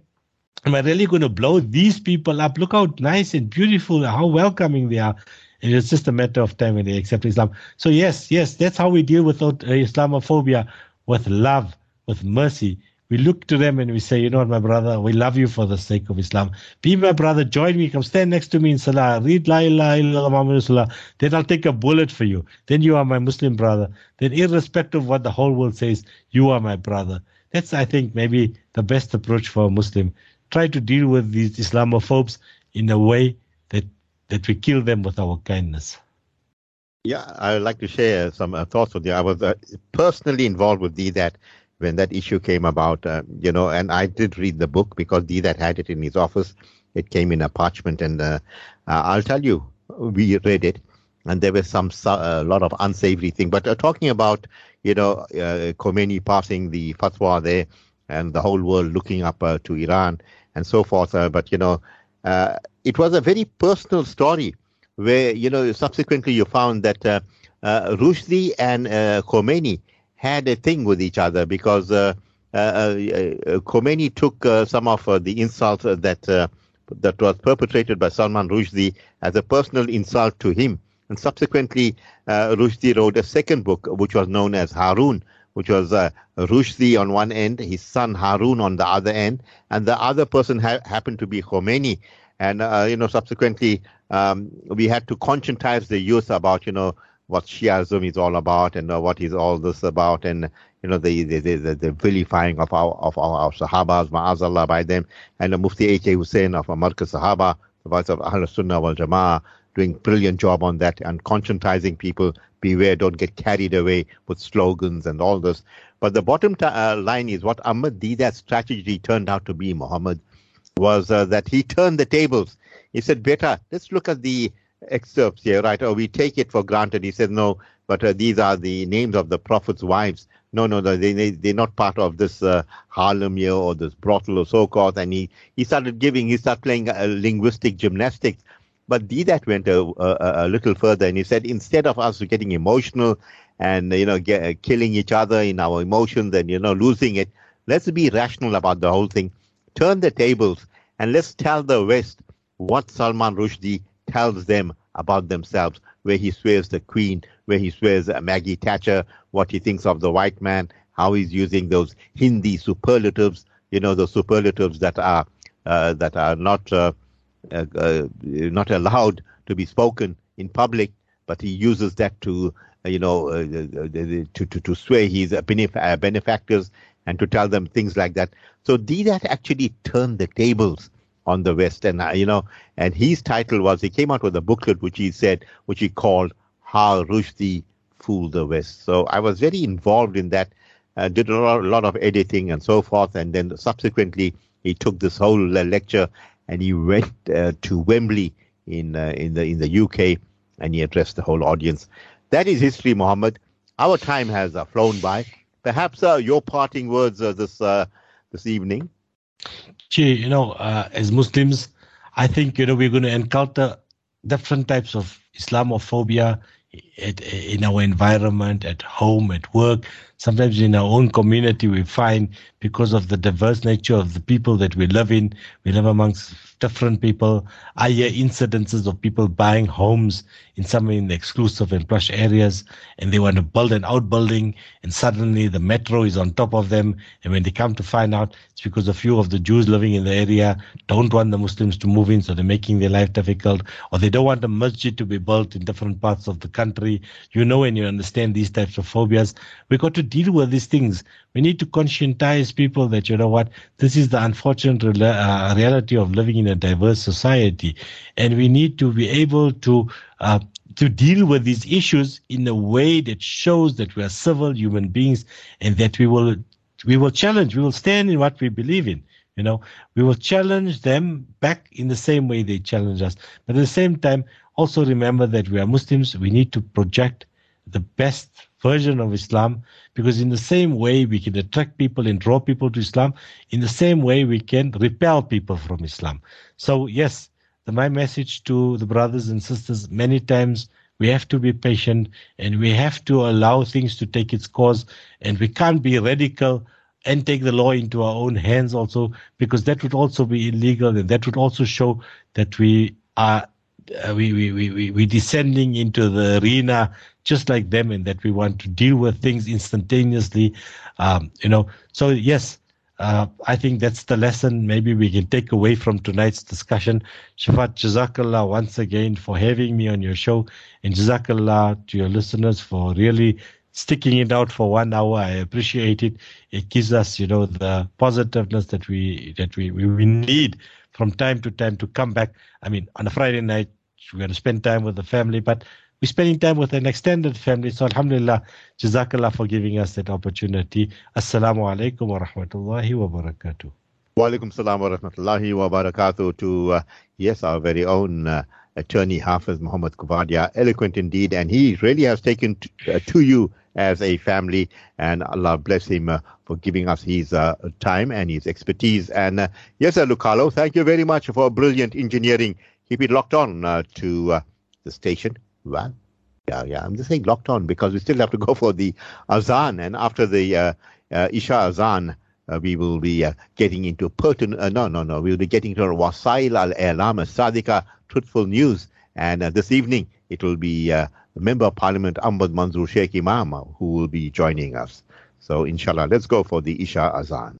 [0.66, 2.58] am I really going to blow these people up?
[2.58, 5.16] Look how nice and beautiful, how welcoming they are.
[5.62, 7.52] And it's just a matter of time when they accept Islam.
[7.78, 10.68] So yes, yes, that's how we deal with uh, Islamophobia,
[11.08, 11.76] with love,
[12.06, 12.78] with mercy,
[13.10, 15.48] we look to them and we say, you know what, my brother, we love you
[15.48, 16.52] for the sake of Islam.
[16.82, 20.02] Be my brother, join me, come stand next to me in Salah, read La ilaha
[20.02, 20.92] illallah Muhammad.
[21.20, 22.46] Then I'll take a bullet for you.
[22.66, 23.90] Then you are my Muslim brother.
[24.18, 27.22] Then, irrespective of what the whole world says, you are my brother.
[27.52, 30.14] That's, I think, maybe the best approach for a Muslim.
[30.52, 32.40] Try to deal with these Islamophobes
[32.74, 33.38] in a way
[33.70, 33.86] that,
[34.28, 35.98] that we kill them with our kindness.
[37.06, 39.14] Yeah, I would like to share some uh, thoughts with you.
[39.14, 39.54] I was uh,
[39.94, 41.38] personally involved with the that
[41.80, 45.24] when that issue came about, uh, you know, and I did read the book because
[45.24, 46.54] Deedat had it in his office.
[46.96, 48.40] It came in a parchment, and uh,
[48.88, 49.64] uh, I'll tell you,
[49.98, 50.80] we read it,
[51.26, 53.50] and there was some a lot of unsavory thing.
[53.50, 54.48] But uh, talking about,
[54.84, 57.66] you know, uh, Khomeini passing the fatwa there,
[58.10, 60.20] and the whole world looking up uh, to Iran
[60.56, 61.12] and so forth.
[61.12, 61.82] but you know,
[62.84, 64.56] it was a very personal story
[64.96, 67.20] where you know subsequently you found that uh,
[67.64, 69.80] Rushdie and Khomeini
[70.18, 72.14] had a thing with each other because uh,
[72.54, 76.50] uh, uh Khomeini took uh, some of uh, the insults that
[77.02, 80.80] that was perpetrated by Salman Rushdie as a personal insult to him.
[81.10, 81.96] And subsequently,
[82.28, 85.24] Rushdie wrote a second book, which was known as Harun,
[85.58, 89.42] which was uh, Rushdie on one end, his son Harun on the other end,
[89.72, 92.00] and the other person ha- happened to be Khomeini.
[92.40, 96.96] And uh, you know, subsequently, um, we had to conscientize the youth about you know
[97.28, 100.50] what Shiaism is all about and uh, what is all this about and
[100.82, 104.84] you know the the, the, the vilifying of our of our, our Sahabas, ma'azallah by
[104.84, 105.06] them,
[105.40, 106.14] and the Mufti A.K.
[106.14, 109.42] Hoosen of Markaz Sahaba, the voice of Ahl Sunnah wal Jama'ah,
[109.76, 112.34] doing brilliant job on that and conscientizing people.
[112.60, 115.62] Beware, don't get carried away with slogans and all this.
[116.00, 119.76] But the bottom t- uh, line is what Ahmed Deedat's strategy turned out to be,
[119.76, 120.20] Muhammad,
[120.76, 122.58] was uh, that he turned the tables.
[122.94, 124.52] He said, "Better, let's look at the
[124.90, 125.82] excerpts here, right?
[125.82, 129.16] Or we take it for granted." He said, "No, but uh, these are the names
[129.16, 130.28] of the Prophet's wives.
[130.52, 133.94] No, no, no, they, they, they're not part of this uh, Harlem here or this
[133.94, 134.98] brothel or so forth.
[134.98, 138.44] And he, he started giving, he started playing a linguistic gymnastics.
[138.90, 142.54] But Deedat went a, a, a, little further and he said, instead of us getting
[142.54, 143.20] emotional
[143.60, 147.16] and, you know, get, uh, killing each other in our emotions and, you know, losing
[147.16, 147.30] it,
[147.68, 149.32] let's be rational about the whole thing.
[149.76, 150.66] Turn the tables
[151.00, 152.22] and let's tell the West
[152.58, 158.10] what Salman Rushdie tells them about themselves, where he swears the Queen, where he swears
[158.22, 163.46] Maggie Thatcher, what he thinks of the white man, how he's using those Hindi superlatives,
[163.72, 165.26] you know, the superlatives that are
[165.66, 166.94] uh, that are not uh,
[167.52, 170.92] uh, uh not allowed to be spoken in public,
[171.26, 172.54] but he uses that to
[172.86, 173.44] uh, you know uh,
[174.34, 174.74] to, to to
[175.06, 176.72] he's benef- benefactors
[177.06, 178.30] and to tell them things like that.
[178.64, 180.90] So Deedat actually turned the tables
[181.28, 182.46] on the West, and you know,
[182.78, 185.90] and his title was he came out with a booklet which he said, which he
[185.90, 187.64] called how Rushdie
[188.00, 188.84] fooled the West.
[188.84, 190.50] So I was very involved in that,
[190.96, 193.16] uh, did a lot, a lot, of editing and so forth.
[193.16, 196.10] And then subsequently, he took this whole uh, lecture
[196.48, 198.34] and he went uh, to Wembley
[198.66, 200.20] in uh, in the in the UK
[200.60, 201.88] and he addressed the whole audience.
[202.30, 203.40] That is history, Mohammed.
[203.80, 205.26] Our time has uh, flown by.
[205.64, 207.58] Perhaps uh, your parting words this
[208.32, 208.90] this evening.
[209.90, 211.70] Gee, you know, uh, as Muslims,
[212.16, 213.78] I think you know we're going to encounter
[214.26, 216.42] different types of Islamophobia
[216.98, 219.86] at, in our environment, at home, at work,
[220.18, 222.30] sometimes in our own community, we find
[222.60, 225.34] because of the diverse nature of the people that we live in,
[225.64, 227.46] we live amongst different people.
[227.76, 230.24] I hear incidences of people buying homes
[230.56, 232.64] in some in the exclusive and plush areas,
[232.98, 236.70] and they want to build an outbuilding, and suddenly the metro is on top of
[236.70, 236.96] them.
[237.24, 239.94] And when they come to find out, it's because a few of the Jews living
[239.94, 243.14] in the area don't want the Muslims to move in, so they're making their life
[243.14, 246.48] difficult, or they don't want a masjid to be built in different parts of the
[246.48, 246.87] country.
[246.88, 249.18] You know, and you understand these types of phobias,
[249.60, 250.92] We've got to deal with these things.
[251.26, 255.84] We need to conscientize people that, you know what, this is the unfortunate uh, reality
[255.86, 257.72] of living in a diverse society.
[258.16, 259.86] And we need to be able to,
[260.20, 260.40] uh,
[260.76, 264.88] to deal with these issues in a way that shows that we are civil human
[264.88, 265.26] beings
[265.60, 266.36] and that we will,
[266.86, 269.04] we will challenge, we will stand in what we believe in.
[269.36, 269.62] You know,
[269.96, 273.16] we will challenge them back in the same way they challenge us.
[273.46, 274.26] But at the same time,
[274.58, 276.18] also remember that we are Muslims.
[276.18, 277.26] We need to project
[277.68, 282.20] the best version of Islam because in the same way we can attract people and
[282.20, 283.14] draw people to Islam,
[283.52, 286.22] in the same way we can repel people from Islam.
[286.58, 287.30] So yes,
[287.66, 292.10] the, my message to the brothers and sisters many times we have to be patient
[292.40, 294.86] and we have to allow things to take its course
[295.22, 296.66] and we can't be radical
[297.06, 300.98] and take the law into our own hands also because that would also be illegal
[300.98, 302.02] and that would also show
[302.34, 303.48] that we are
[304.04, 306.92] uh, we, we, we, we descending into the arena
[307.24, 310.54] just like them in that we want to deal with things instantaneously.
[310.98, 312.60] Um, you know, so yes,
[313.00, 317.04] uh, I think that's the lesson maybe we can take away from tonight's discussion.
[317.38, 320.46] Shafaat, Jazakallah once again for having me on your show,
[320.84, 323.38] and Jazakallah to your listeners for really
[323.72, 325.18] sticking it out for one hour.
[325.18, 326.16] I appreciate it.
[326.52, 330.58] It gives us, you know, the positiveness that we that we, we, we need
[330.92, 332.34] from time to time to come back.
[332.64, 333.70] I mean, on a Friday night,
[334.14, 335.64] we're going to spend time with the family, but
[336.02, 337.70] we're spending time with an extended family.
[337.72, 338.44] So Alhamdulillah,
[338.80, 340.92] Jazakallah for giving us that opportunity.
[341.16, 343.72] Assalamu alaikum wa rahmatullahi wa barakatuh.
[344.16, 346.82] Wa alaikum salam wa rahmatullahi wa barakatuh to, uh,
[347.18, 348.44] yes, our very own uh,
[348.76, 350.52] attorney Hafiz Muhammad Coovadia.
[350.56, 355.22] Eloquent indeed, and he really has taken t- uh, to you as a family, and
[355.24, 359.10] Allah bless him uh, for giving us his uh, time and his expertise.
[359.12, 362.56] And uh, yes, Lucalo, thank you very much for brilliant engineering.
[362.90, 364.42] Keep it locked on uh, to uh,
[364.84, 365.38] the station.
[365.66, 365.94] Well,
[366.48, 366.86] yeah, yeah.
[366.86, 368.94] I'm just saying locked on because we still have to go for the
[369.30, 370.74] azan, and after the uh,
[371.12, 372.16] Isha azan.
[372.50, 375.76] Uh, we will be uh, getting into pertinent, uh, no, no, no, we'll be getting
[375.76, 378.88] to Wasail al-I'lam Sadika, truthful news.
[379.18, 380.94] And this evening, it will be
[381.36, 385.04] Member of Parliament Ahmed Munzoor Shaik Emam who will be joining us.
[385.40, 387.56] So, inshallah, let's go for the Isha Azan.